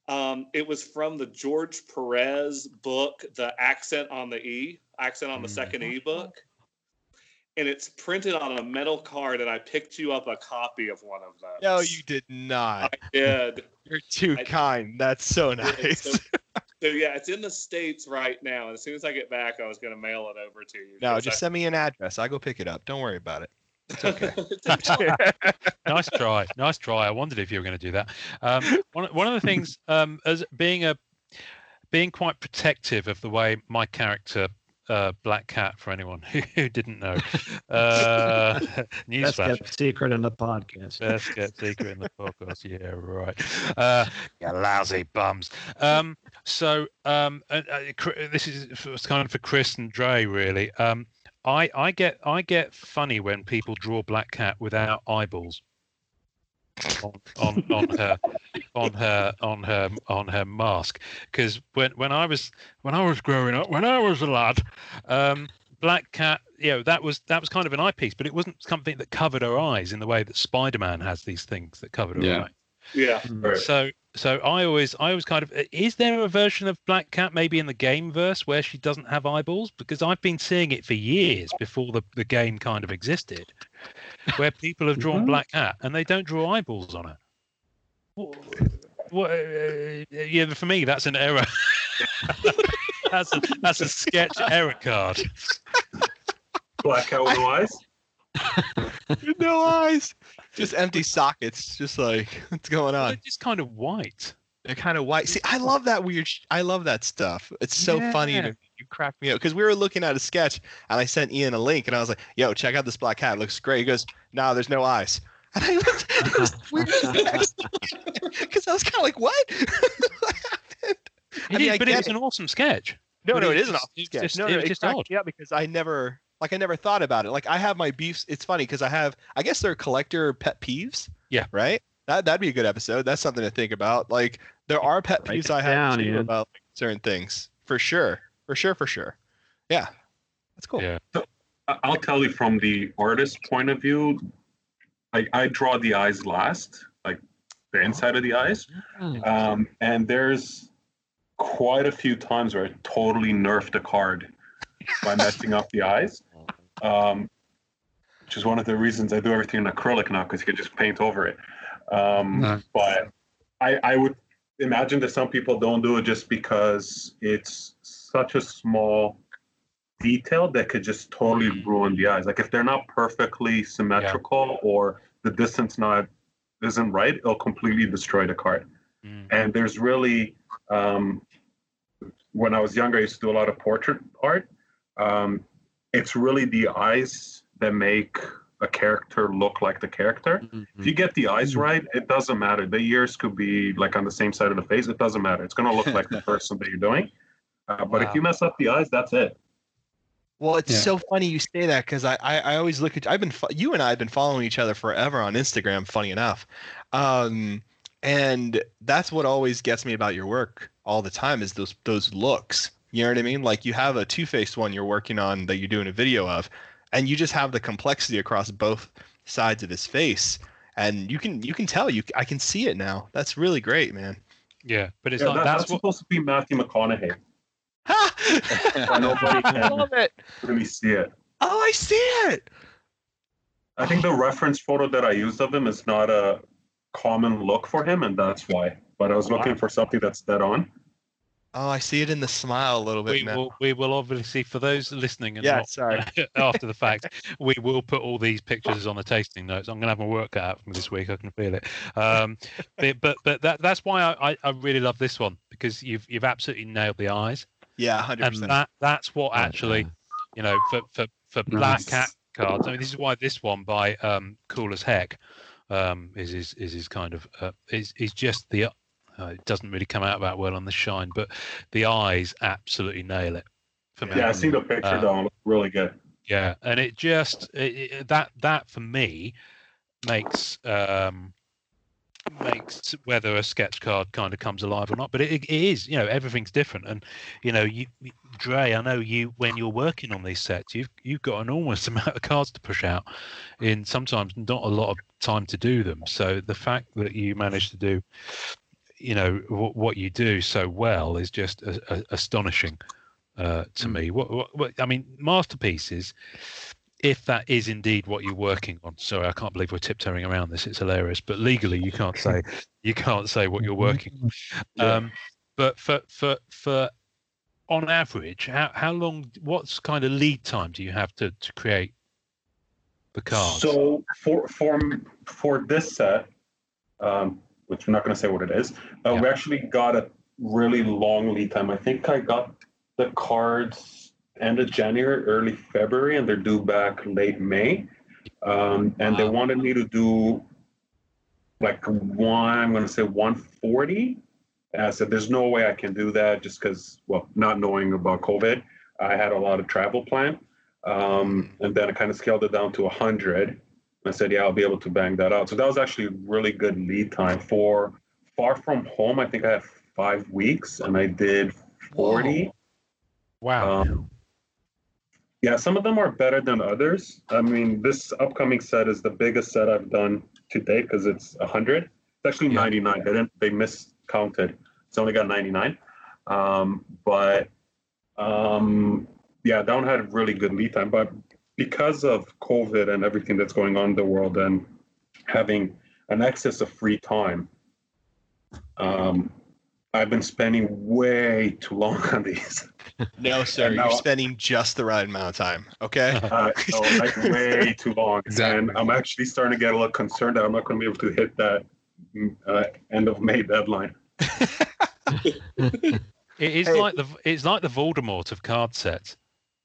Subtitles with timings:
[0.08, 5.42] Um, it was from the George Perez book, The Accent on the E, Accent on
[5.42, 5.50] the Mm.
[5.50, 6.36] Second E book.
[7.58, 11.00] And it's printed on a metal card, and I picked you up a copy of
[11.02, 11.62] one of those.
[11.62, 12.94] no, you did not.
[13.02, 13.64] I did.
[13.84, 15.00] You're too I- kind.
[15.00, 16.02] That's so nice.
[16.02, 16.18] So,
[16.82, 18.66] so yeah, it's in the states right now.
[18.66, 20.98] And as soon as I get back, I was gonna mail it over to you.
[21.00, 22.18] No, just I- send me an address.
[22.18, 22.84] I'll go pick it up.
[22.84, 23.50] Don't worry about it.
[23.88, 24.32] It's okay.
[25.86, 27.06] nice try, nice try.
[27.06, 28.10] I wondered if you were going to do that.
[28.42, 30.96] Um, one one of the things, um, as being a
[31.90, 34.48] being quite protective of the way my character.
[34.88, 36.22] Uh, Black Cat, for anyone
[36.54, 37.16] who, didn't know.
[37.68, 38.60] Uh,
[39.10, 39.58] newsflash.
[39.58, 41.00] kept secret in the podcast.
[41.00, 42.64] Best kept secret in the podcast.
[42.64, 43.36] Yeah, right.
[43.76, 44.04] Uh,
[44.40, 45.50] you lousy bums.
[45.80, 47.80] Um, so um, uh, uh,
[48.30, 50.70] this is kind of for Chris and Dre, really.
[50.74, 51.06] Um,
[51.44, 55.62] I I get I get funny when people draw Black Cat without eyeballs
[57.02, 58.18] on on, on her
[58.76, 62.50] on her on her on her mask because when when I was
[62.82, 64.58] when I was growing up when I was a lad
[65.06, 65.48] um
[65.80, 68.62] Black Cat, you know, that was that was kind of an eyepiece, but it wasn't
[68.62, 72.16] something that covered her eyes in the way that Spider-Man has these things that covered
[72.16, 72.42] her Yeah.
[72.44, 72.50] eyes.
[72.94, 73.20] yeah.
[73.28, 73.56] Right.
[73.58, 77.34] So so I always I always kind of is there a version of Black Cat
[77.34, 79.70] maybe in the game verse where she doesn't have eyeballs?
[79.76, 83.52] Because I've been seeing it for years before the, the game kind of existed,
[84.36, 85.24] where people have drawn.
[85.24, 87.18] Black Cat and they don't draw eyeballs on her.
[88.16, 88.34] What,
[89.10, 91.44] what, uh, yeah, for me that's an error.
[93.10, 95.20] that's a that's a sketch error card.
[96.82, 97.70] Black cat with no eyes.
[99.38, 100.14] no eyes.
[100.54, 101.76] Just empty sockets.
[101.76, 103.18] Just like what's going They're on?
[103.24, 104.34] just kind of white.
[104.64, 105.28] They're kind of white.
[105.28, 106.26] See, I love that weird.
[106.26, 107.52] Sh- I love that stuff.
[107.60, 108.42] It's so funny Yeah.
[108.42, 108.56] to me.
[108.78, 111.54] You crack me up because we were looking at a sketch and I sent Ian
[111.54, 113.36] a link and I was like, "Yo, check out this black cat.
[113.36, 115.20] It looks great." He goes, "No, there's no eyes."
[115.56, 116.86] And I was, it was weird
[118.40, 119.34] because I was kind of like, "What?"
[120.20, 120.96] What happened?
[121.32, 122.10] It I mean, is- I but get it's it.
[122.12, 122.96] an awesome sketch.
[123.26, 124.22] No, But no, it it is an awesome it's sketch.
[124.22, 125.10] just- no, it no, was it just cracked odd.
[125.10, 127.30] me because I never, like, I never thought about it.
[127.32, 128.24] Like, I have my beefs.
[128.28, 131.08] It's funny because I have, I guess they're collector pet peeves.
[131.30, 131.46] Yeah.
[131.50, 131.82] Right.
[132.06, 133.02] That that'd be a good episode.
[133.04, 134.10] That's something to think about.
[134.12, 134.38] Like,
[134.68, 137.50] there are pet peeves I have down, too about like, certain things.
[137.64, 138.20] For sure.
[138.46, 138.74] For sure.
[138.76, 139.16] For sure.
[139.68, 139.86] Yeah.
[140.54, 140.82] That's cool.
[140.82, 140.98] Yeah.
[141.68, 144.20] I- I'll tell you from the artist point of view.
[145.16, 147.18] I, I draw the eyes last, like
[147.72, 148.66] the inside of the eyes.
[149.00, 150.70] Um, and there's
[151.38, 154.32] quite a few times where I totally nerfed a card
[155.02, 156.22] by messing up the eyes.
[156.82, 157.30] Um,
[158.22, 160.56] which is one of the reasons I do everything in acrylic now because you can
[160.56, 161.36] just paint over it.
[161.92, 162.60] Um, No.
[162.74, 163.08] But
[163.60, 164.16] I, I would
[164.58, 169.20] imagine that some people don't do it just because it's such a small
[170.00, 172.26] detail that could just totally ruin the eyes.
[172.26, 176.06] Like if they're not perfectly symmetrical or the distance not
[176.62, 178.68] isn't right, it'll completely destroy the card.
[179.04, 179.26] Mm.
[179.30, 180.34] And there's really,
[180.70, 181.22] um,
[182.32, 184.48] when I was younger, I used to do a lot of portrait art.
[184.98, 185.44] Um,
[185.92, 188.18] it's really the eyes that make
[188.60, 190.40] a character look like the character.
[190.44, 190.62] Mm-hmm.
[190.78, 192.66] If you get the eyes right, it doesn't matter.
[192.66, 194.88] The ears could be like on the same side of the face.
[194.88, 195.44] It doesn't matter.
[195.44, 197.10] It's going to look like the person that you're doing.
[197.68, 198.08] Uh, but Wow.
[198.08, 199.38] if you mess up the eyes, that's it.
[200.38, 200.78] Well, it's Yeah.
[200.80, 203.72] so funny you say that because I, I I always look at I've been you
[203.72, 205.86] and I have been following each other forever on Instagram.
[205.86, 206.46] Funny enough,
[206.92, 207.62] um,
[208.02, 212.12] and that's what always gets me about your work all the time is those those
[212.12, 212.70] looks.
[212.92, 213.42] You know what I mean?
[213.42, 216.28] Like you have a two faced one you're working on that you're doing a video
[216.28, 216.50] of,
[216.92, 218.90] and you just have the complexity across both
[219.24, 220.38] sides of his face,
[220.76, 223.08] and you can you can tell you I can see it now.
[223.12, 224.16] That's really great, man.
[224.62, 227.16] Yeah, but it's Yeah, like that- that's that's what supposed to be Matthew McConaughey.
[227.86, 228.98] Ha!
[229.00, 230.12] nobody I can- love it.
[230.42, 231.12] Really see it.
[231.40, 232.50] Oh, I see it.
[233.78, 236.40] I think the reference photo that I used of him is not a
[236.94, 238.78] common look for him, and that's why.
[238.98, 240.70] But I was looking for something that's dead on.
[241.58, 243.34] Oh, I see it in the smile a little bit we now.
[243.36, 246.02] will we will obviously for those listening and Yeah, not sorry.
[246.36, 247.06] after the fact
[247.40, 250.32] we will put all these pictures on the tasting notes i'm gonna have my work
[250.32, 251.64] cut out for me this week i can feel it
[251.96, 252.36] um
[252.76, 256.04] but but, but that that's why I, I i really love this one because you've
[256.10, 257.46] you've absolutely nailed the eyes
[257.78, 258.50] Yeah, hundred and percent.
[258.50, 259.86] And that that's what Oh, actually.
[260.34, 261.86] You know, for for for black Nice.
[261.86, 262.66] cat cards.
[262.66, 265.18] I mean, this is why this one by um, Cool as Heck
[265.70, 268.66] um, is his is his kind of uh, is is just the.
[269.18, 271.30] Uh, it doesn't really come out that well on the shine, but
[271.72, 273.44] the eyes absolutely nail it
[273.94, 274.16] for me.
[274.16, 275.28] Yeah, I seen the picture Uh, though.
[275.46, 275.94] Really good.
[276.28, 279.34] Yeah, and it just it, it, that that for me
[280.02, 281.32] makes um
[282.30, 285.10] makes whether a sketch card kind of comes alive or not.
[285.10, 287.04] But it, it is, you know, everything's different, and
[287.42, 287.86] you know, you
[288.38, 291.86] Dre, I know you when you're working on these sets, you've you've got an enormous
[291.88, 293.04] amount of cards to push out,
[293.60, 296.02] in sometimes not a lot of time to do them.
[296.06, 298.02] So the fact that you manage to do,
[298.98, 302.78] you know, w- what you do so well is just a, a, astonishing
[303.36, 304.10] uh, to me.
[304.10, 306.14] What, what, what I mean, masterpieces.
[307.06, 310.50] If that is indeed what you're working on, sorry, I can't believe we're tiptoeing around
[310.50, 310.66] this.
[310.66, 312.42] It's hilarious, but legally you can't say
[312.82, 314.18] you can't say what you're working.
[314.24, 314.30] on.
[314.74, 314.94] Yeah.
[314.94, 315.12] Um,
[315.54, 316.90] but for for for
[317.68, 319.30] on average, how how long?
[319.40, 321.94] What's kind of lead time do you have to to create
[323.12, 323.60] the cards?
[323.60, 324.80] So for for
[325.26, 326.26] for this set,
[326.98, 328.72] um, which I'm not going to say what it is,
[329.04, 331.70] uh, we actually got a really long lead time.
[331.70, 332.52] I think I got
[332.96, 334.05] the cards
[334.40, 337.86] end of January, early February, and they're due back late May.
[338.42, 340.42] Um, and they wanted me to do
[341.60, 344.18] like one, I'm going to say 140.
[344.74, 347.94] And I said, there's no way I can do that just because, well, not knowing
[347.94, 348.62] about COVID,
[349.00, 350.38] I had a lot of travel planned.
[350.84, 353.48] Um, and then I kind of scaled it down to 100.
[353.48, 353.58] And
[354.04, 355.48] I said, yeah, I'll be able to bang that out.
[355.48, 357.94] So that was actually really good lead time for
[358.36, 359.18] far from home.
[359.18, 359.62] I think I had
[359.96, 361.54] five weeks and I did
[361.94, 362.50] 40.
[363.40, 363.82] wow.
[363.82, 364.10] Um,
[365.46, 367.22] yeah, some of them are better than others.
[367.28, 371.36] I mean, this upcoming set is the biggest set I've done to date because it's
[371.38, 371.84] 100.
[371.84, 371.90] It's
[372.26, 372.62] actually Yeah.
[372.62, 373.04] 99.
[373.04, 373.30] They didn't.
[373.38, 374.58] They miscounted.
[374.88, 375.78] It's only got 99.
[376.26, 377.48] Um, but
[378.18, 379.06] um,
[379.44, 380.90] yeah, that one had really good lead time.
[380.90, 381.12] But
[381.54, 384.66] because of COVID and everything that's going on in the world and
[385.26, 385.76] having
[386.08, 387.48] an excess of free time,
[388.78, 389.30] um,
[389.94, 392.68] I've been spending way too long on these.
[393.18, 393.70] No, sir.
[393.70, 395.66] now- You're spending just the right amount of time.
[395.82, 396.18] Okay.
[396.22, 398.22] Uh, no, like way too long.
[398.40, 400.90] And I'm actually starting to get a little concerned that I'm not going to be
[400.90, 401.64] able to hit that
[402.14, 403.94] mm, uh, end of May deadline.
[406.38, 406.78] It is Hey.
[406.78, 409.16] like the it's like the Voldemort of card sets.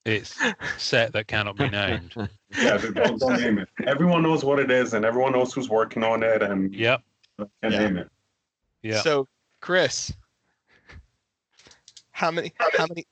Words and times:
It's 0.06 0.34
set 0.78 1.12
that 1.12 1.28
cannot 1.28 1.56
be 1.56 1.68
named. 1.68 2.14
Yeah, 2.58 2.78
don't, 2.78 3.18
don't 3.20 3.40
name 3.40 3.58
it. 3.58 3.68
Everyone 3.86 4.22
knows 4.22 4.42
what 4.42 4.58
it 4.58 4.70
is, 4.70 4.94
and 4.94 5.04
everyone 5.04 5.32
knows 5.32 5.52
who's 5.52 5.68
working 5.68 6.02
on 6.02 6.22
it, 6.22 6.42
and 6.42 6.74
Yep. 6.74 7.02
can 7.38 7.48
Yeah. 7.72 7.78
name 7.78 7.96
it. 7.98 8.08
Yeah. 8.82 9.00
So, 9.02 9.28
Chris, 9.60 10.12
how 12.12 12.30
many 12.30 12.52
how 12.76 12.86
many 12.86 13.06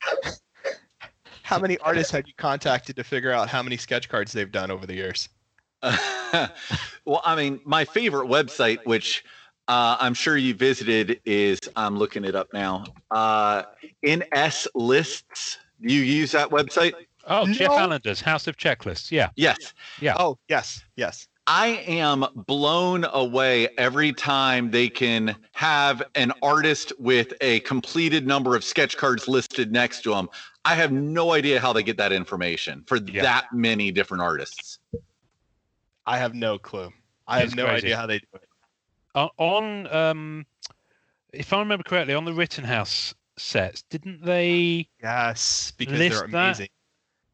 how 1.43 1.59
many 1.59 1.79
artists 1.79 2.13
have 2.13 2.27
you 2.27 2.35
contacted 2.37 2.97
to 2.97 3.05
figure 3.05 3.33
out 3.33 3.49
how 3.49 3.63
many 3.63 3.77
sketch 3.77 4.09
cards 4.09 4.33
they've 4.33 4.53
done 4.53 4.71
over 4.71 4.87
the 4.87 4.95
years? 4.95 5.29
well, 5.83 7.23
I 7.25 7.35
mean, 7.35 7.61
my 7.65 7.85
favorite 7.85 8.29
website, 8.29 8.85
which 8.85 9.25
uh, 9.67 9.97
I'm 9.99 10.15
sure 10.15 10.37
you 10.37 10.55
visited, 10.55 11.21
is 11.25 11.59
I'm 11.75 11.97
looking 11.97 12.25
it 12.25 12.35
up 12.35 12.49
now. 12.53 12.85
Uh, 13.11 13.63
NS 14.07 14.69
Lists. 14.75 15.59
Do 15.81 15.93
you 15.93 16.03
use 16.03 16.33
that 16.33 16.51
website? 16.51 16.93
Oh, 17.27 17.47
Jeff 17.47 17.71
No. 17.71 17.79
Allender's 17.79 18.21
House 18.21 18.47
of 18.47 18.57
Checklists. 18.57 19.11
Yeah. 19.11 19.31
Yes. 19.37 19.73
Yeah. 20.01 20.17
Oh, 20.19 20.39
yes, 20.49 20.85
yes. 20.97 21.29
I 21.53 21.83
am 21.89 22.25
blown 22.47 23.05
away 23.13 23.67
every 23.77 24.13
time 24.13 24.71
they 24.71 24.89
can 24.89 25.35
have 25.51 26.01
an 26.15 26.33
artist 26.45 26.93
with 27.01 27.33
a 27.41 27.59
completed 27.61 28.25
number 28.25 28.55
of 28.55 28.63
sketch 28.63 28.97
cards 28.97 29.27
listed 29.27 29.73
next 29.73 30.03
to 30.03 30.11
them. 30.11 30.29
I 30.65 30.77
have 30.77 30.93
no 30.93 31.33
idea 31.33 31.59
how 31.59 31.73
they 31.73 31.83
get 31.83 31.97
that 31.97 32.13
information 32.13 32.85
for 32.87 32.99
Yeah. 32.99 33.23
that 33.23 33.53
many 33.53 33.91
different 33.91 34.23
artists. 34.23 34.79
I 36.07 36.19
have 36.19 36.35
no 36.35 36.57
clue. 36.57 36.93
I 37.27 37.41
It's 37.41 37.51
have 37.51 37.57
no 37.57 37.65
crazy. 37.65 37.87
idea 37.87 37.97
how 37.97 38.07
they 38.07 38.21
do 38.21 38.27
it. 38.35 38.49
On- 39.17 39.31
on 39.39 39.93
um, 39.93 40.47
if 41.33 41.53
I 41.53 41.59
remember 41.59 41.83
correctly, 41.83 42.15
on 42.15 42.27
the 42.27 42.33
Rittenhouse 42.33 43.13
sets, 43.37 43.83
didn't 43.91 44.25
they 44.25 44.89
Yes, 45.03 45.73
because 45.77 45.99
List 45.99 46.17
they're 46.21 46.29
that. 46.29 46.69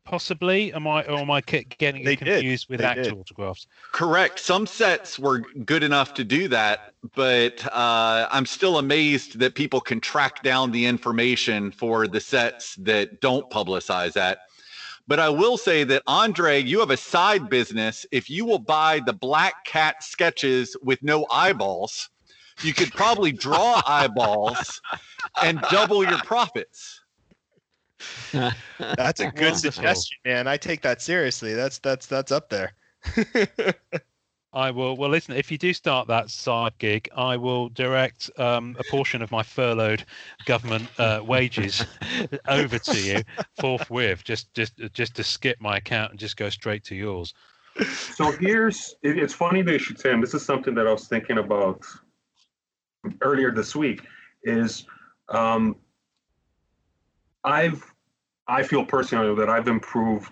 Amazing. 0.07 0.19
possibly? 0.19 0.73
Am 0.73 0.87
I 0.87 1.05
or 1.05 1.19
am 1.19 1.31
I 1.31 1.41
getting 1.41 2.05
They 2.05 2.13
it 2.15 2.21
did. 2.21 2.27
confused 2.27 2.69
with 2.69 2.81
They 2.81 2.87
actual 2.87 3.05
did. 3.05 3.13
autographs? 3.21 3.67
Correct. 3.93 4.39
Some 4.39 4.67
sets 4.67 5.19
were 5.19 5.41
good 5.65 5.83
enough 5.83 6.15
to 6.15 6.25
do 6.25 6.49
that, 6.49 6.95
but 7.15 7.65
uh, 7.73 8.29
I'm 8.31 8.47
still 8.47 8.79
amazed 8.79 9.39
that 9.39 9.55
people 9.55 9.81
can 9.81 10.01
track 10.01 10.43
down 10.43 10.71
the 10.71 10.87
information 10.87 11.71
for 11.71 12.07
the 12.07 12.21
sets 12.21 12.75
that 12.77 13.21
don't 13.21 13.49
publicize 13.51 14.13
that. 14.15 14.39
But 15.09 15.21
I 15.21 15.29
will 15.29 15.57
say 15.57 15.85
that 15.85 16.03
Andre, 16.07 16.61
you 16.63 16.81
have 16.81 16.91
a 16.91 16.97
side 16.97 17.49
business. 17.49 18.05
If 18.11 18.29
you 18.29 18.45
will 18.45 18.59
buy 18.59 19.01
the 19.07 19.13
Black 19.13 19.65
Cat 19.65 20.03
sketches 20.03 20.77
with 20.83 21.01
no 21.03 21.27
eyeballs, 21.31 22.11
you 22.63 22.75
could 22.75 22.93
probably 22.93 23.31
draw 23.31 23.81
eyeballs 23.87 24.81
and 25.43 25.61
double 25.71 26.03
your 26.05 26.19
profits. 26.19 26.96
That's 28.79 29.21
a 29.21 29.31
good 29.31 29.57
suggestion, 29.57 30.19
man. 30.25 30.47
I 30.47 30.57
take 30.57 30.83
that 30.83 31.01
seriously. 31.01 31.55
That's 31.55 31.79
that's 31.79 32.07
that's 32.07 32.33
up 32.33 32.49
there. 32.49 32.73
I 34.53 34.71
will. 34.71 34.97
Well, 34.97 35.11
listen. 35.11 35.35
If 35.35 35.51
you 35.53 35.59
do 35.59 35.73
start 35.75 36.09
that 36.09 36.31
side 36.31 36.73
gig, 36.79 37.11
I 37.15 37.37
will 37.37 37.69
direct 37.69 38.31
um, 38.39 38.75
a 38.79 38.85
portion 38.91 39.21
of 39.21 39.31
my 39.31 39.43
furloughed 39.43 40.05
government 40.47 40.89
uh, 40.99 41.21
wages 41.23 41.85
over 42.49 42.79
to 42.79 42.99
you 42.99 43.23
forthwith. 43.61 44.25
Just, 44.25 44.53
just, 44.55 44.81
just 44.95 45.15
to 45.17 45.25
skip 45.25 45.61
my 45.61 45.77
account 45.77 46.13
and 46.13 46.19
just 46.19 46.39
go 46.39 46.49
straight 46.49 46.85
to 46.85 46.95
yours. 46.95 47.35
So 48.15 48.33
here's 48.33 48.95
it's 49.03 49.35
funny 49.35 49.61
that 49.61 49.73
you 49.73 49.79
should 49.79 50.01
say, 50.01 50.13
and 50.13 50.23
this 50.23 50.33
is 50.33 50.43
something 50.43 50.75
that 50.75 50.87
I 50.87 50.93
was 50.93 51.07
thinking 51.07 51.37
about 51.37 51.83
earlier 53.21 53.51
this 53.51 53.77
week. 53.77 54.01
Is 54.45 54.87
um, 55.29 55.77
I've 57.47 57.83
I 58.49 58.63
feel 58.63 58.85
personally 58.85 59.35
that 59.37 59.49
I've 59.49 59.67
improved 59.69 60.31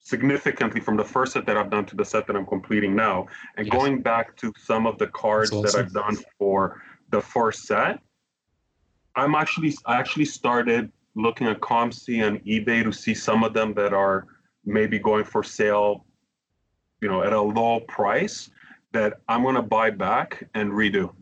significantly 0.00 0.80
from 0.80 0.96
the 0.96 1.04
first 1.04 1.32
set 1.32 1.46
that 1.46 1.56
I've 1.56 1.70
done 1.70 1.86
to 1.86 1.96
the 1.96 2.04
set 2.04 2.26
that 2.26 2.36
I'm 2.36 2.44
completing 2.46 2.94
now, 2.94 3.26
and 3.56 3.66
Yes. 3.66 3.72
going 3.72 4.02
back 4.02 4.36
to 4.38 4.52
some 4.58 4.86
of 4.86 4.98
the 4.98 5.06
cards 5.06 5.50
That's 5.50 5.72
that 5.72 5.78
I've 5.78 5.92
done 5.92 6.16
for 6.38 6.82
the 7.10 7.20
first 7.20 7.62
set. 7.62 8.00
I'm 9.14 9.34
actually 9.34 9.74
I 9.86 9.98
actually 9.98 10.24
started 10.24 10.90
looking 11.14 11.46
at 11.46 11.60
COMC 11.60 12.26
and 12.26 12.42
eBay 12.44 12.82
to 12.82 12.92
see 12.92 13.14
some 13.14 13.44
of 13.44 13.52
them 13.52 13.74
that 13.74 13.92
are 13.92 14.26
maybe 14.64 14.98
going 14.98 15.24
for 15.24 15.42
sale 15.42 16.06
you 17.02 17.08
know, 17.08 17.22
at 17.22 17.32
a 17.32 17.40
low 17.40 17.80
price 17.80 18.48
that 18.92 19.14
I'm 19.28 19.42
going 19.42 19.56
to 19.56 19.62
buy 19.62 19.90
back 19.90 20.44
and 20.54 20.70
redo. 20.70 21.12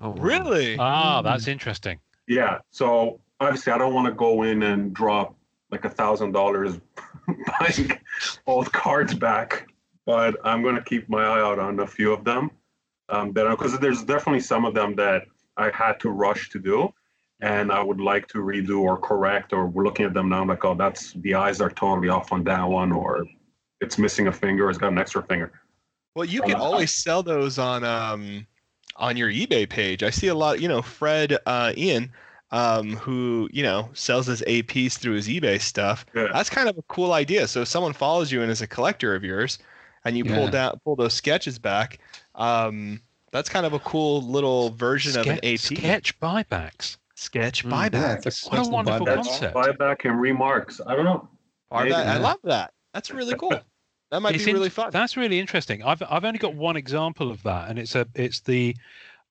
Oh. 0.00 0.12
Really? 0.14 0.76
Ah, 0.78 1.22
that's 1.22 1.46
interesting. 1.46 2.00
Yeah. 2.26 2.58
So 2.70 3.20
obviously, 3.40 3.72
I 3.72 3.78
don't 3.78 3.94
want 3.94 4.06
to 4.06 4.12
go 4.12 4.42
in 4.42 4.62
and 4.62 4.94
drop 4.94 5.34
like 5.70 5.84
a 5.84 5.90
thousand 5.90 6.32
dollars 6.32 6.78
buying 7.60 7.98
old 8.46 8.72
cards 8.72 9.14
back, 9.14 9.68
but 10.06 10.36
I'm 10.44 10.62
gonna 10.62 10.82
keep 10.82 11.08
my 11.08 11.24
eye 11.24 11.40
out 11.40 11.58
on 11.58 11.80
a 11.80 11.86
few 11.86 12.12
of 12.12 12.24
them. 12.24 12.50
Um, 13.08 13.32
that 13.34 13.48
because 13.50 13.78
there's 13.78 14.02
definitely 14.02 14.40
some 14.40 14.64
of 14.64 14.74
them 14.74 14.94
that 14.96 15.24
I 15.56 15.70
had 15.70 16.00
to 16.00 16.10
rush 16.10 16.48
to 16.50 16.58
do, 16.58 16.92
and 17.40 17.70
I 17.70 17.82
would 17.82 18.00
like 18.00 18.28
to 18.28 18.38
redo 18.38 18.80
or 18.80 18.96
correct. 18.96 19.52
Or 19.52 19.66
we're 19.66 19.84
looking 19.84 20.06
at 20.06 20.14
them 20.14 20.28
now, 20.30 20.40
I'm 20.40 20.48
like, 20.48 20.64
oh, 20.64 20.74
that's 20.74 21.12
the 21.14 21.34
eyes 21.34 21.60
are 21.60 21.70
totally 21.70 22.08
off 22.08 22.32
on 22.32 22.44
that 22.44 22.64
one, 22.64 22.92
or 22.92 23.26
it's 23.80 23.98
missing 23.98 24.28
a 24.28 24.32
finger, 24.32 24.70
it's 24.70 24.78
got 24.78 24.92
an 24.92 24.98
extra 24.98 25.22
finger. 25.22 25.52
Well, 26.14 26.24
you 26.24 26.40
can 26.42 26.54
Uh, 26.54 26.62
always 26.62 26.94
sell 26.94 27.22
those 27.22 27.58
on 27.58 27.84
um 27.84 28.46
on 28.96 29.16
your 29.16 29.28
eBay 29.30 29.68
page. 29.68 30.02
I 30.02 30.10
see 30.10 30.28
a 30.28 30.34
lot, 30.34 30.60
you 30.60 30.68
know, 30.68 30.80
Fred 30.80 31.36
uh 31.46 31.72
Ian 31.76 32.10
um 32.54 32.92
who, 32.96 33.48
you 33.52 33.62
know, 33.62 33.88
sells 33.94 34.26
his 34.26 34.40
APs 34.42 34.92
through 34.98 35.14
his 35.14 35.26
eBay 35.28 35.60
stuff. 35.60 36.06
Yeah. 36.14 36.28
That's 36.32 36.48
kind 36.50 36.68
of 36.68 36.78
a 36.78 36.82
cool 36.82 37.12
idea. 37.12 37.48
So 37.48 37.62
if 37.62 37.68
someone 37.68 37.92
follows 37.92 38.30
you 38.30 38.42
and 38.42 38.50
is 38.50 38.62
a 38.62 38.66
collector 38.66 39.14
of 39.14 39.24
yours 39.24 39.58
and 40.04 40.16
you 40.16 40.24
pull 40.24 40.44
Yeah. 40.44 40.50
down 40.50 40.80
pull 40.84 40.94
those 40.96 41.14
sketches 41.14 41.58
back, 41.58 41.98
um 42.36 43.00
that's 43.32 43.48
kind 43.48 43.66
of 43.66 43.72
a 43.72 43.80
cool 43.80 44.22
little 44.22 44.70
version 44.70 45.18
of 45.20 45.26
an 45.26 45.40
AP 45.42 45.58
Sketch, 45.58 46.20
buybacks. 46.20 46.96
sketch 47.16 47.64
buybacks. 47.64 47.64
sketch 47.64 47.64
Mm, 47.64 47.70
buyback. 47.72 48.24
yeah, 48.24 48.58
What 48.58 48.66
a 48.66 48.70
wonderful 48.70 49.06
buyback. 49.06 49.14
concept. 49.16 49.54
Buyback 49.56 50.04
and 50.08 50.20
remarks. 50.20 50.80
I 50.86 50.94
don't 50.94 51.04
know. 51.04 51.28
Are 51.72 51.82
Maybe, 51.82 51.94
that, 51.96 52.06
I 52.06 52.18
love 52.18 52.38
that. 52.44 52.72
That's 52.92 53.10
really 53.10 53.34
cool. 53.36 53.58
That 54.12 54.20
might 54.20 54.36
It's 54.36 54.44
be 54.44 54.50
in- 54.50 54.56
really 54.56 54.68
fun. 54.70 54.90
That's 54.92 55.16
really 55.16 55.40
interesting. 55.40 55.82
I've 55.82 56.00
I've 56.08 56.24
only 56.24 56.38
got 56.38 56.54
one 56.54 56.76
example 56.76 57.32
of 57.32 57.42
that, 57.42 57.68
and 57.68 57.78
it's 57.80 57.96
a 57.96 58.06
it's 58.14 58.38
the 58.40 58.76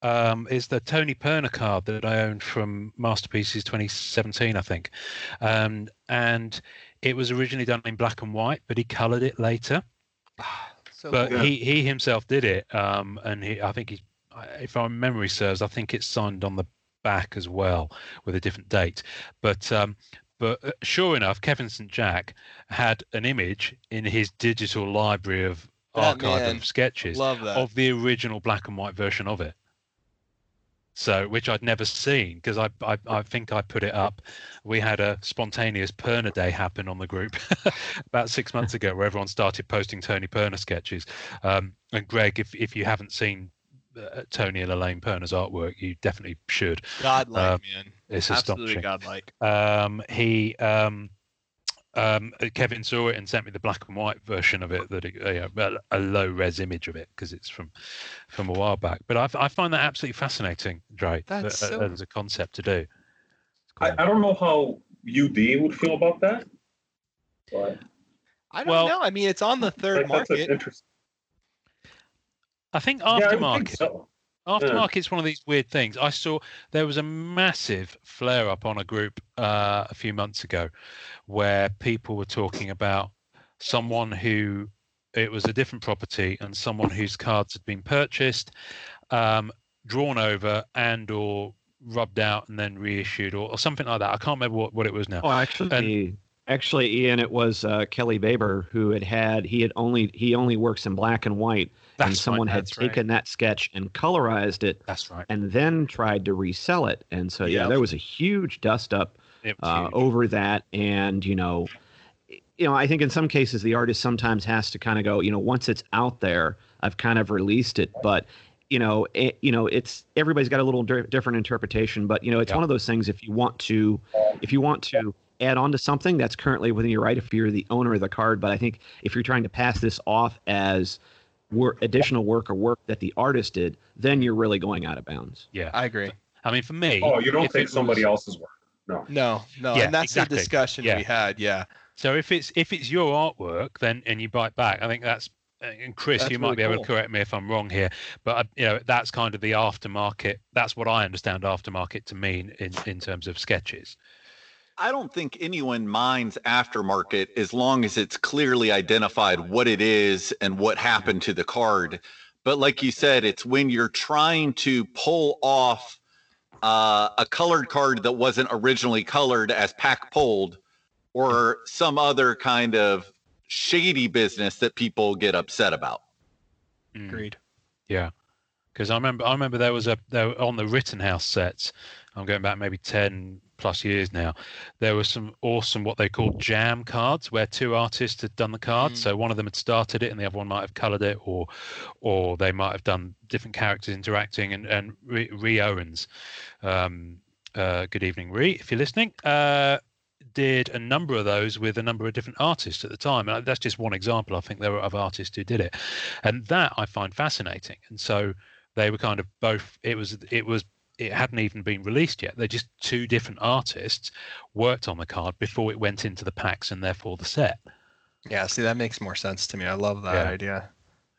um, 0.03 0.47
it's 0.51 0.67
the 0.67 0.79
Tony 0.79 1.15
Perna 1.15 1.51
card 1.51 1.85
that 1.85 2.05
I 2.05 2.21
owned 2.21 2.43
from 2.43 2.93
Masterpieces 2.97 3.63
2017, 3.63 4.55
I 4.55 4.61
think, 4.61 4.91
um, 5.41 5.87
and 6.09 6.59
it 7.01 7.15
was 7.15 7.31
originally 7.31 7.65
done 7.65 7.81
in 7.85 7.95
black 7.95 8.21
and 8.21 8.33
white, 8.33 8.61
but 8.67 8.77
he 8.77 8.83
coloured 8.83 9.23
it 9.23 9.39
later. 9.39 9.83
So 10.91 11.11
but 11.11 11.31
cool. 11.31 11.39
He 11.39 11.57
he 11.57 11.83
himself 11.83 12.25
did 12.27 12.45
it, 12.45 12.73
um, 12.73 13.19
and 13.25 13.43
he 13.43 13.61
I 13.61 13.73
think 13.73 13.89
he, 13.89 14.01
if 14.61 14.75
my 14.75 14.87
memory 14.87 15.27
serves, 15.27 15.61
I 15.61 15.67
think 15.67 15.93
it's 15.93 16.07
signed 16.07 16.45
on 16.45 16.55
the 16.55 16.63
back 17.03 17.35
as 17.35 17.49
well 17.49 17.91
with 18.23 18.35
a 18.35 18.39
different 18.39 18.69
date. 18.69 19.03
But 19.41 19.69
um, 19.73 19.97
but 20.39 20.63
uh, 20.63 20.71
sure 20.81 21.17
enough, 21.17 21.41
Kevin 21.41 21.67
St 21.67 21.91
Jack 21.91 22.35
had 22.69 23.03
an 23.11 23.25
image 23.25 23.75
in 23.91 24.05
his 24.05 24.31
digital 24.31 24.89
library 24.91 25.43
of 25.43 25.67
That 25.93 26.23
archive 26.23 26.41
man, 26.43 26.55
of 26.57 26.65
sketches 26.65 27.19
of 27.19 27.75
the 27.75 27.91
original 27.91 28.39
black 28.39 28.69
and 28.69 28.77
white 28.77 28.95
version 28.95 29.27
of 29.27 29.41
it. 29.41 29.53
So, 30.95 31.27
which 31.27 31.49
I'd 31.49 31.63
never 31.63 31.85
seen 31.85 32.35
because 32.35 32.57
I, 32.57 32.69
I 32.81 32.97
I 33.07 33.21
think 33.23 33.51
I 33.51 33.61
put 33.61 33.83
it 33.83 33.95
up. 33.95 34.21
We 34.63 34.79
had 34.79 34.99
a 34.99 35.17
spontaneous 35.21 35.91
Perna 35.91 36.31
day 36.31 36.51
happen 36.51 36.87
on 36.87 36.99
the 36.99 37.07
group 37.07 37.35
about 38.07 38.29
six 38.29 38.53
months 38.53 38.75
ago, 38.75 38.95
where 38.95 39.07
everyone 39.07 39.27
started 39.27 39.67
posting 39.67 40.01
Tony 40.01 40.27
Perna 40.27 40.59
sketches. 40.59 41.05
Um, 41.41 41.73
and 41.93 42.07
Greg, 42.07 42.39
if 42.39 42.53
if 42.53 42.75
you 42.75 42.85
haven't 42.85 43.11
seen 43.11 43.49
uh, 43.97 44.23
Tony 44.29 44.61
and 44.61 44.71
Elaine 44.71 45.01
Perna's 45.01 45.31
artwork, 45.31 45.75
you 45.79 45.95
definitely 46.01 46.37
should. 46.47 46.81
godlike, 47.01 47.43
um, 47.43 47.59
man. 47.75 47.91
It's 48.09 48.29
Absolutely 48.29 48.75
astonishing. 48.75 48.81
godlike. 48.81 49.33
Um, 49.41 50.03
he 50.09 50.55
um, 50.57 51.09
um, 51.95 52.31
uh, 52.41 52.47
Kevin 52.53 52.83
saw 52.83 53.09
it 53.09 53.15
and 53.17 53.27
sent 53.27 53.45
me 53.45 53.51
the 53.51 53.59
black 53.59 53.87
and 53.87 53.95
white 53.95 54.19
version 54.25 54.63
of 54.63 54.71
it, 54.71 54.89
that 54.89 55.05
it, 55.05 55.15
uh, 55.25 55.29
yeah, 55.31 55.47
a, 55.91 55.97
a 55.97 55.99
low 55.99 56.25
res 56.27 56.59
image 56.59 56.87
of 56.87 56.95
it 56.95 57.07
because 57.15 57.33
it's 57.33 57.49
from 57.49 57.71
from 58.29 58.49
a 58.49 58.53
while 58.53 58.77
back. 58.77 59.01
But 59.07 59.17
I, 59.17 59.27
I 59.45 59.47
find 59.47 59.73
that 59.73 59.81
absolutely 59.81 60.13
fascinating, 60.13 60.81
Dre, 60.95 61.23
That's 61.27 61.61
uh, 61.61 61.69
so- 61.69 61.81
as 61.81 62.01
a 62.01 62.07
concept 62.07 62.55
to 62.55 62.61
do. 62.61 62.71
It's 62.79 62.87
I. 63.79 63.91
I 63.91 64.05
don't 64.05 64.21
know 64.21 64.33
how 64.33 64.79
UD 65.07 65.61
would 65.61 65.75
feel 65.77 65.95
about 65.95 66.19
that. 66.21 66.47
But 67.51 67.79
I 68.51 68.63
don't 68.63 68.67
Well- 68.71 68.87
know. 68.87 69.01
I 69.01 69.09
mean, 69.09 69.27
it's 69.29 69.41
on 69.41 69.59
the 69.59 69.71
third 69.71 70.07
that- 70.07 70.11
that's 70.11 70.29
market. 70.29 70.49
interesting. 70.49 70.85
I 72.75 72.79
think 72.79 73.01
Yeah, 73.01 73.27
I 73.29 73.57
think 73.57 73.69
so. 73.69 74.07
Aftermarket's 74.47 75.09
one 75.09 75.19
of 75.19 75.25
these 75.25 75.41
weird 75.47 75.69
things. 75.69 75.97
I 75.97 76.09
saw 76.09 76.39
there 76.71 76.85
was 76.85 76.97
a 76.97 77.03
massive 77.03 77.97
flare 78.03 78.49
up 78.49 78.65
on 78.65 78.77
a 78.77 78.83
group 78.83 79.21
uh, 79.37 79.85
a 79.89 79.95
few 79.95 80.13
months 80.13 80.43
ago 80.43 80.69
where 81.27 81.69
people 81.79 82.17
were 82.17 82.25
talking 82.25 82.69
about 82.69 83.11
someone 83.59 84.11
who 84.11 84.67
it 85.13 85.31
was 85.31 85.45
a 85.45 85.53
different 85.53 85.83
property 85.83 86.37
and 86.41 86.55
someone 86.55 86.89
whose 86.89 87.15
cards 87.15 87.53
had 87.53 87.63
been 87.65 87.81
purchased, 87.81 88.51
um, 89.11 89.51
drawn 89.85 90.17
over 90.17 90.63
and 90.75 91.09
or 91.11 91.53
rubbed 91.85 92.19
out 92.19 92.49
and 92.49 92.57
then 92.57 92.77
reissued 92.77 93.33
or, 93.33 93.49
or 93.51 93.57
something 93.57 93.85
like 93.85 93.99
that. 93.99 94.09
I 94.09 94.17
can't 94.17 94.37
remember 94.37 94.57
what, 94.57 94.73
what 94.73 94.87
it 94.87 94.93
was 94.93 95.07
now. 95.09 95.21
Oh, 95.23 95.31
actually, 95.31 96.17
actually, 96.47 96.95
Ian, 96.97 97.19
it 97.19 97.31
was 97.31 97.63
uh, 97.63 97.85
Kelly 97.91 98.17
Baber 98.17 98.67
who 98.71 98.89
had 98.89 99.03
had 99.03 99.45
he 99.45 99.61
had 99.61 99.71
only 99.75 100.09
he 100.13 100.35
only 100.35 100.57
works 100.57 100.85
in 100.85 100.95
black 100.95 101.25
and 101.25 101.37
white, 101.37 101.71
and 102.07 102.17
someone 102.17 102.47
right, 102.47 102.53
had 102.55 102.65
that's 102.65 102.77
right. 102.77 102.87
taken 102.89 103.07
that 103.07 103.27
sketch 103.27 103.69
and 103.73 103.91
colorized 103.93 104.63
it, 104.63 104.81
That's 104.85 105.09
right. 105.11 105.25
and 105.29 105.51
then 105.51 105.87
tried 105.87 106.25
to 106.25 106.33
resell 106.33 106.87
it. 106.87 107.03
And 107.11 107.31
so 107.31 107.45
yeah, 107.45 107.61
Yep. 107.61 107.69
there 107.69 107.79
was 107.79 107.93
a 107.93 107.97
huge 107.97 108.61
dust 108.61 108.93
up 108.93 109.17
uh, 109.61 109.89
over 109.93 110.27
that, 110.27 110.63
and 110.73 111.25
you 111.25 111.35
know, 111.35 111.67
you 112.57 112.65
know, 112.67 112.73
I 112.75 112.87
think 112.87 113.01
in 113.01 113.09
some 113.09 113.27
cases 113.27 113.61
the 113.61 113.73
artist 113.73 114.01
sometimes 114.01 114.45
has 114.45 114.71
to 114.71 114.79
kind 114.79 114.97
of 114.99 115.05
go, 115.05 115.19
you 115.19 115.31
know, 115.31 115.39
once 115.39 115.67
it's 115.69 115.83
out 115.93 116.19
there, 116.21 116.57
I've 116.81 116.97
kind 116.97 117.19
of 117.19 117.29
released 117.31 117.79
it, 117.79 117.91
but 118.01 118.25
you 118.69 118.79
know, 118.79 119.05
it, 119.13 119.37
you 119.41 119.51
know, 119.51 119.67
it's 119.67 120.05
everybody's 120.15 120.49
got 120.49 120.59
a 120.59 120.63
little 120.63 120.83
di- 120.83 121.03
different 121.03 121.37
interpretation, 121.37 122.07
but 122.07 122.23
you 122.23 122.31
know, 122.31 122.39
it's 122.39 122.51
Yeah. 122.51 122.55
one 122.55 122.63
of 122.63 122.69
those 122.69 122.85
things. 122.85 123.09
If 123.09 123.21
you 123.21 123.31
want 123.31 123.59
to, 123.59 123.99
if 124.41 124.51
you 124.51 124.61
want 124.61 124.81
to 124.83 125.13
add 125.41 125.57
on 125.57 125.71
to 125.73 125.77
something 125.77 126.17
that's 126.17 126.35
currently 126.35 126.71
within 126.71 126.89
your 126.89 127.01
right, 127.01 127.17
if 127.17 127.33
you're 127.33 127.51
the 127.51 127.65
owner 127.69 127.93
of 127.93 127.99
the 127.99 128.09
card, 128.09 128.39
but 128.39 128.51
I 128.51 128.57
think 128.57 128.79
if 129.03 129.13
you're 129.13 129.23
trying 129.23 129.43
to 129.43 129.49
pass 129.49 129.79
this 129.79 129.99
off 130.07 130.39
as 130.47 130.99
work, 131.53 131.77
additional 131.81 132.23
work 132.25 132.49
or 132.49 132.55
work 132.55 132.79
that 132.87 132.99
the 132.99 133.13
artist 133.17 133.53
did, 133.53 133.77
then 133.95 134.21
you're 134.21 134.35
really 134.35 134.59
going 134.59 134.85
out 134.85 134.97
of 134.97 135.05
bounds. 135.05 135.47
yeah. 135.51 135.69
I 135.73 135.85
agree. 135.85 136.11
I 136.43 136.51
mean, 136.51 136.63
for 136.63 136.73
me, 136.73 136.99
Oh, 137.03 137.19
you 137.19 137.31
don't 137.31 137.45
if 137.45 137.51
take 137.53 137.69
somebody 137.69 138.01
was- 138.03 138.27
else's 138.27 138.37
work. 138.39 138.49
No. 138.87 139.05
No, 139.07 139.41
no, 139.61 139.75
Yeah, 139.75 139.83
and 139.85 139.93
that's 139.93 140.11
exactly. 140.11 140.35
the 140.35 140.41
discussion 140.41 140.83
Yeah. 140.83 140.97
we 140.97 141.03
had. 141.03 141.39
Yeah, 141.39 141.63
So 141.95 142.15
if 142.15 142.31
it's 142.33 142.51
if 142.55 142.73
it's 142.73 142.91
your 142.91 143.13
artwork, 143.13 143.77
then 143.79 144.03
and 144.05 144.21
you 144.21 144.27
bite 144.27 144.55
back, 144.57 144.81
I 144.81 144.87
think 144.87 145.03
that's 145.03 145.29
uh, 145.61 145.67
and 145.67 145.95
Chris, 145.95 146.21
That's 146.23 146.31
you 146.31 146.39
might 146.39 146.47
really 146.47 146.55
be 146.57 146.63
able 146.63 146.75
cool. 146.75 146.83
to 146.83 146.87
correct 146.87 147.09
me 147.09 147.21
if 147.21 147.33
I'm 147.33 147.49
wrong 147.49 147.69
here, 147.69 147.89
but 148.25 148.35
uh, 148.35 148.43
you 148.57 148.65
know 148.65 148.79
that's 148.85 149.09
kind 149.11 149.33
of 149.33 149.39
the 149.39 149.51
aftermarket. 149.51 150.35
That's 150.51 150.75
what 150.75 150.89
I 150.89 151.05
understand 151.05 151.43
aftermarket 151.43 152.03
to 152.05 152.15
mean 152.15 152.53
in 152.59 152.73
in 152.85 152.99
terms 152.99 153.27
of 153.27 153.39
sketches. 153.39 153.95
I 154.77 154.91
don't 154.91 155.13
think 155.13 155.37
anyone 155.39 155.87
minds 155.87 156.37
aftermarket 156.45 157.27
as 157.37 157.53
long 157.53 157.85
as 157.85 157.97
it's 157.97 158.17
clearly 158.17 158.71
identified 158.71 159.39
what 159.39 159.67
it 159.67 159.81
is 159.81 160.33
and 160.41 160.57
what 160.57 160.77
happened 160.77 161.21
to 161.23 161.33
the 161.33 161.43
card. 161.43 161.99
But 162.43 162.57
like 162.57 162.81
you 162.81 162.91
said, 162.91 163.23
it's 163.23 163.45
when 163.45 163.69
you're 163.69 163.89
trying 163.89 164.53
to 164.53 164.85
pull 164.85 165.37
off 165.41 165.99
uh, 166.63 167.09
a 167.17 167.25
colored 167.25 167.69
card 167.69 168.03
that 168.03 168.13
wasn't 168.13 168.49
originally 168.51 169.03
colored 169.03 169.51
as 169.51 169.73
pack 169.73 170.11
pulled 170.11 170.57
or 171.13 171.59
some 171.65 171.97
other 171.97 172.35
kind 172.35 172.75
of 172.75 173.11
shady 173.47 174.07
business 174.07 174.55
that 174.55 174.75
people 174.75 175.15
get 175.15 175.35
upset 175.35 175.73
about. 175.73 176.01
Mm. 176.95 177.07
agreed. 177.07 177.37
Yeah, 177.87 178.09
because 178.73 178.89
I 178.89 178.95
remember 178.95 179.25
I 179.25 179.33
remember 179.33 179.57
there 179.57 179.73
was 179.73 179.87
a 179.87 179.97
there 180.09 180.29
were- 180.29 180.41
on 180.41 180.55
the 180.55 180.67
Rittenhouse 180.67 181.25
sets. 181.25 181.73
I'm 182.15 182.25
going 182.25 182.41
back 182.41 182.57
maybe 182.57 182.77
ten 182.77 183.41
plus 183.63 183.85
years 183.85 184.11
now. 184.11 184.33
There 184.79 184.93
were 184.93 185.05
some 185.05 185.33
awesome 185.41 185.85
what 185.85 185.97
they 185.97 186.09
called 186.09 186.37
jam 186.37 186.83
cards 186.83 187.31
where 187.31 187.47
two 187.47 187.75
artists 187.75 188.21
had 188.21 188.35
done 188.35 188.51
the 188.51 188.59
card. 188.59 188.91
Mm. 188.91 188.97
So 188.97 189.15
one 189.15 189.31
of 189.31 189.37
them 189.37 189.45
had 189.45 189.55
started 189.55 190.03
it 190.03 190.11
and 190.11 190.19
the 190.19 190.25
other 190.25 190.37
one 190.37 190.49
might 190.49 190.59
have 190.61 190.73
coloured 190.73 191.01
it, 191.01 191.17
or 191.23 191.47
or 192.01 192.35
they 192.35 192.51
might 192.51 192.73
have 192.73 192.83
done 192.83 193.15
different 193.29 193.55
characters 193.55 193.95
interacting. 193.95 194.51
And 194.51 194.65
and 194.65 194.97
Ree, 195.05 195.29
Ree 195.31 195.61
Owens, 195.61 196.09
um, 196.61 197.19
uh, 197.55 197.87
good 197.89 198.03
evening, 198.03 198.31
Ree, 198.31 198.51
if 198.51 198.69
you're 198.69 198.77
listening. 198.77 199.13
Uh, 199.23 199.77
did 200.33 200.69
a 200.69 200.79
number 200.79 201.13
of 201.13 201.25
those 201.25 201.59
with 201.59 201.77
a 201.77 201.83
number 201.83 202.07
of 202.07 202.13
different 202.13 202.37
artists 202.39 202.83
at 202.83 202.89
the 202.89 202.97
time 202.97 203.29
and 203.29 203.45
that's 203.45 203.59
just 203.59 203.77
one 203.77 203.93
example 203.93 204.35
i 204.35 204.39
think 204.39 204.59
there 204.59 204.71
were 204.71 204.81
other 204.81 204.97
artists 204.97 205.35
who 205.35 205.43
did 205.43 205.59
it 205.59 205.75
and 206.23 206.43
that 206.47 206.73
i 206.75 206.87
find 206.87 207.13
fascinating 207.13 207.77
and 207.89 207.99
so 207.99 208.33
they 208.75 208.89
were 208.89 208.97
kind 208.97 209.19
of 209.19 209.27
both 209.41 209.77
it 209.83 209.95
was 209.95 210.17
it 210.31 210.43
was 210.43 210.65
it 210.99 211.11
hadn't 211.11 211.39
even 211.39 211.61
been 211.61 211.83
released 211.83 212.21
yet 212.21 212.33
they're 212.37 212.47
just 212.47 212.67
two 212.81 213.07
different 213.07 213.39
artists 213.41 214.11
worked 214.53 214.87
on 214.87 214.97
the 214.97 215.05
card 215.05 215.37
before 215.39 215.71
it 215.71 215.79
went 215.79 216.05
into 216.05 216.23
the 216.23 216.31
packs 216.31 216.71
and 216.71 216.83
therefore 216.83 217.17
the 217.17 217.25
set 217.25 217.59
Yeah, 218.29 218.47
see, 218.47 218.61
that 218.61 218.77
makes 218.77 219.01
more 219.01 219.15
sense 219.15 219.47
to 219.47 219.57
me. 219.57 219.65
I 219.65 219.73
love 219.73 220.01
that 220.03 220.25
Yeah. 220.25 220.31
idea. 220.31 220.69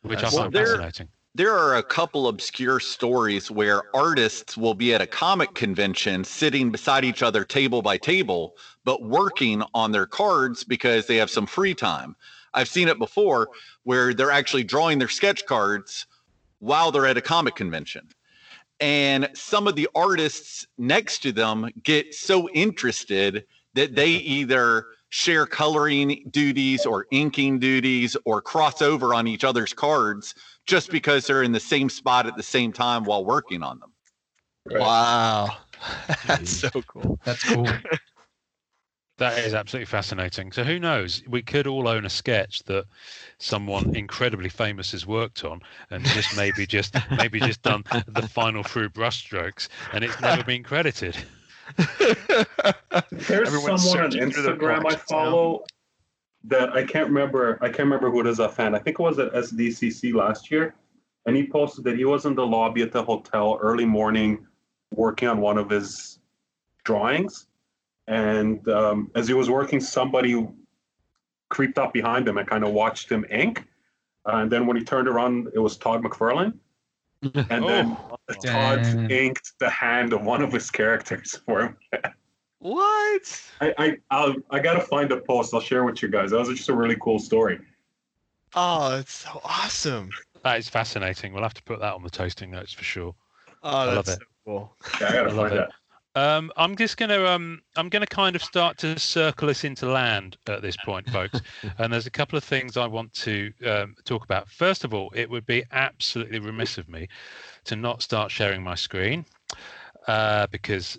which 0.03 0.21
That's 0.21 0.33
i 0.35 0.37
Well, 0.37 0.45
find 0.45 0.55
there- 0.55 0.67
fascinating 0.67 1.09
There 1.37 1.53
are 1.53 1.75
a 1.77 1.83
couple 1.83 2.29
obscure 2.29 2.79
stories 2.79 3.51
where 3.51 3.83
artists 3.95 4.57
will 4.57 4.75
be 4.75 4.95
at 4.95 5.03
a 5.03 5.07
comic 5.07 5.53
convention 5.55 6.23
sitting 6.23 6.71
beside 6.71 7.05
each 7.05 7.23
other 7.25 7.43
table 7.45 7.83
by 7.83 7.97
table, 7.99 8.57
but 8.85 9.03
working 9.03 9.63
on 9.75 9.91
their 9.91 10.07
cards 10.07 10.63
because 10.63 11.07
they 11.07 11.17
have 11.17 11.29
some 11.31 11.47
free 11.47 11.75
time. 11.75 12.15
I've 12.55 12.69
seen 12.69 12.87
it 12.87 12.99
before 13.01 13.49
where 13.83 14.15
they're 14.15 14.31
actually 14.31 14.63
drawing 14.63 14.99
their 15.01 15.09
sketch 15.09 15.45
cards 15.45 16.07
while 16.61 16.93
they're 16.93 17.07
at 17.07 17.17
a 17.17 17.21
comic 17.21 17.57
convention. 17.57 18.09
And 18.81 19.29
some 19.35 19.67
of 19.69 19.77
the 19.77 19.89
artists 19.95 20.67
next 20.79 21.21
to 21.21 21.33
them 21.33 21.71
get 21.83 22.15
so 22.15 22.49
interested 22.51 23.47
that 23.75 23.95
they 23.95 24.11
either 24.11 24.87
share 25.11 25.47
coloring 25.47 26.27
duties 26.31 26.85
or 26.85 27.07
inking 27.13 27.61
duties 27.61 28.17
or 28.25 28.43
cross 28.43 28.83
over 28.83 29.15
on 29.15 29.29
each 29.29 29.45
other's 29.45 29.73
cards 29.73 30.35
just 30.67 30.91
because 30.91 31.27
they're 31.27 31.45
in 31.45 31.53
the 31.53 31.61
same 31.61 31.89
spot 31.89 32.27
at 32.27 32.37
the 32.37 32.43
same 32.43 32.73
time 32.73 33.05
while 33.05 33.25
working 33.25 33.63
on 33.63 33.79
them. 33.79 33.93
Wow. 34.67 35.57
That's 36.27 36.51
so 36.51 36.71
cool. 36.89 37.19
That's 37.25 37.45
cool. 37.45 37.69
That 39.19 39.39
is 39.39 39.55
absolutely 39.55 39.87
fascinating. 39.87 40.51
So 40.51 40.65
who 40.65 40.81
knows? 40.81 41.23
We 41.29 41.41
could 41.41 41.69
all 41.69 41.87
own 41.87 42.05
a 42.05 42.11
sketch 42.11 42.65
that 42.65 42.85
someone 43.39 43.95
incredibly 43.95 44.49
famous 44.49 44.91
has 44.91 45.07
worked 45.07 45.45
on, 45.45 45.63
and 45.91 46.05
just 46.07 46.37
maybe 46.37 46.67
just 46.67 46.97
maybe 47.13 47.39
just 47.39 47.63
done 47.63 47.85
the 48.09 48.27
final 48.27 48.65
few 48.65 48.89
brushstrokes, 48.91 49.69
and 49.93 50.03
it's 50.03 50.21
never 50.21 50.43
been 50.43 50.65
credited. 50.65 51.17
There's 53.11 53.49
Everyone's 53.49 53.83
someone 53.85 54.07
on 54.07 54.11
searching 54.11 54.31
through 54.33 54.43
their 54.43 54.57
Instagram 54.57 54.79
I 54.79 54.81
collections 54.81 55.11
now. 55.11 55.17
follow 55.17 55.65
that 56.45 56.73
I 56.73 56.85
can't 56.85 57.07
remember. 57.07 57.59
I 57.61 57.69
can't 57.69 57.81
remember 57.81 58.11
who 58.11 58.21
it 58.21 58.27
is 58.27 58.41
offhand. 58.41 58.75
I 58.75 58.81
think 58.81 58.99
it 58.99 59.03
was 59.03 59.21
at 59.21 59.33
SDCC 59.33 60.13
last 60.13 60.51
year, 60.51 60.75
and 61.27 61.37
he 61.37 61.47
posted 61.47 61.85
that 61.85 61.97
he 61.97 62.05
was 62.05 62.27
in 62.27 62.35
the 62.35 62.47
lobby 62.47 62.83
at 62.83 62.91
the 62.91 63.03
hotel 63.03 63.59
early 63.63 63.85
morning, 63.85 64.45
working 64.93 65.29
on 65.29 65.41
one 65.41 65.57
of 65.57 65.71
his 65.71 66.19
drawings, 66.85 67.47
and 68.07 68.67
um, 68.69 69.11
as 69.15 69.29
he 69.29 69.35
was 69.35 69.49
working, 69.51 69.81
somebody 69.81 70.47
creeped 71.49 71.79
up 71.79 71.93
behind 71.93 72.27
him 72.29 72.39
and 72.39 72.49
kind 72.49 72.65
of 72.65 72.73
watched 72.73 73.11
him 73.11 73.25
ink. 73.31 73.65
Uh, 74.27 74.37
and 74.37 74.51
then 74.51 74.67
when 74.67 74.77
he 74.77 74.85
turned 74.85 75.09
around, 75.09 75.49
it 75.55 75.59
was 75.59 75.77
Todd 75.77 76.03
McFarlane. 76.03 76.55
And 77.51 77.67
then 77.67 77.97
Todd 78.45 78.83
Damn. 78.83 79.11
inked 79.11 79.53
the 79.59 79.71
hand 79.71 80.13
of 80.13 80.23
one 80.25 80.43
of 80.43 80.53
his 80.53 80.71
characters 80.71 81.39
for 81.47 81.61
him. 81.63 81.77
What? 82.59 83.43
I 83.61 83.75
I 83.79 83.97
I'll, 84.11 84.35
I 84.51 84.59
gotta 84.59 84.81
find 84.81 85.11
a 85.13 85.19
post. 85.21 85.55
I'll 85.55 85.61
share 85.61 85.85
with 85.85 86.03
you 86.03 86.09
guys. 86.09 86.31
That 86.31 86.39
was 86.39 86.49
just 86.49 86.69
a 86.69 86.75
really 86.75 86.97
cool 87.01 87.19
story. 87.19 87.61
Oh, 88.55 88.99
it's 88.99 89.13
so 89.13 89.41
awesome. 89.45 90.11
That 90.43 90.59
is 90.59 90.69
fascinating. 90.69 91.33
We'll 91.33 91.43
have 91.43 91.55
to 91.55 91.63
put 91.63 91.81
that 91.81 91.95
on 91.95 92.03
the 92.03 92.11
tasting 92.11 92.51
notes 92.51 92.73
for 92.73 92.85
sure. 92.85 93.15
Oh, 93.63 93.71
love 93.71 94.05
that's 94.07 94.19
it. 94.19 94.19
so 94.21 94.27
cool. 94.45 94.77
Yeah, 95.01 95.09
I 95.09 95.13
gotta 95.13 95.31
I 95.31 95.33
love 95.33 95.49
find 95.49 95.53
it. 95.53 95.57
that. 95.57 95.71
Um, 96.17 96.53
I'm 96.57 96.77
just 96.77 96.97
gonna 96.97 97.25
um, 97.25 97.61
I'm 97.77 97.89
gonna 97.89 98.07
kind 98.07 98.37
of 98.37 98.43
start 98.43 98.79
to 98.79 98.99
circle 98.99 99.51
us 99.51 99.65
into 99.65 99.87
land 99.87 100.37
at 100.47 100.63
this 100.63 100.77
point, 100.77 101.09
folks. 101.11 101.41
and 101.79 101.93
there's 101.93 102.07
a 102.07 102.11
couple 102.11 102.37
of 102.37 102.45
things 102.45 102.77
I 102.77 102.87
want 102.87 103.13
to 103.15 103.53
um, 103.67 103.97
talk 104.05 104.25
about. 104.25 104.49
First 104.49 104.85
of 104.85 104.95
all, 104.95 105.11
it 105.15 105.29
would 105.29 105.47
be 105.47 105.65
absolutely 105.73 106.39
remiss 106.39 106.79
of 106.79 106.89
me 106.89 107.09
to 107.65 107.77
not 107.77 108.03
start 108.03 108.31
sharing 108.31 108.63
my 108.63 108.75
screen 108.75 109.25
uh, 110.07 110.47
because 110.49 110.99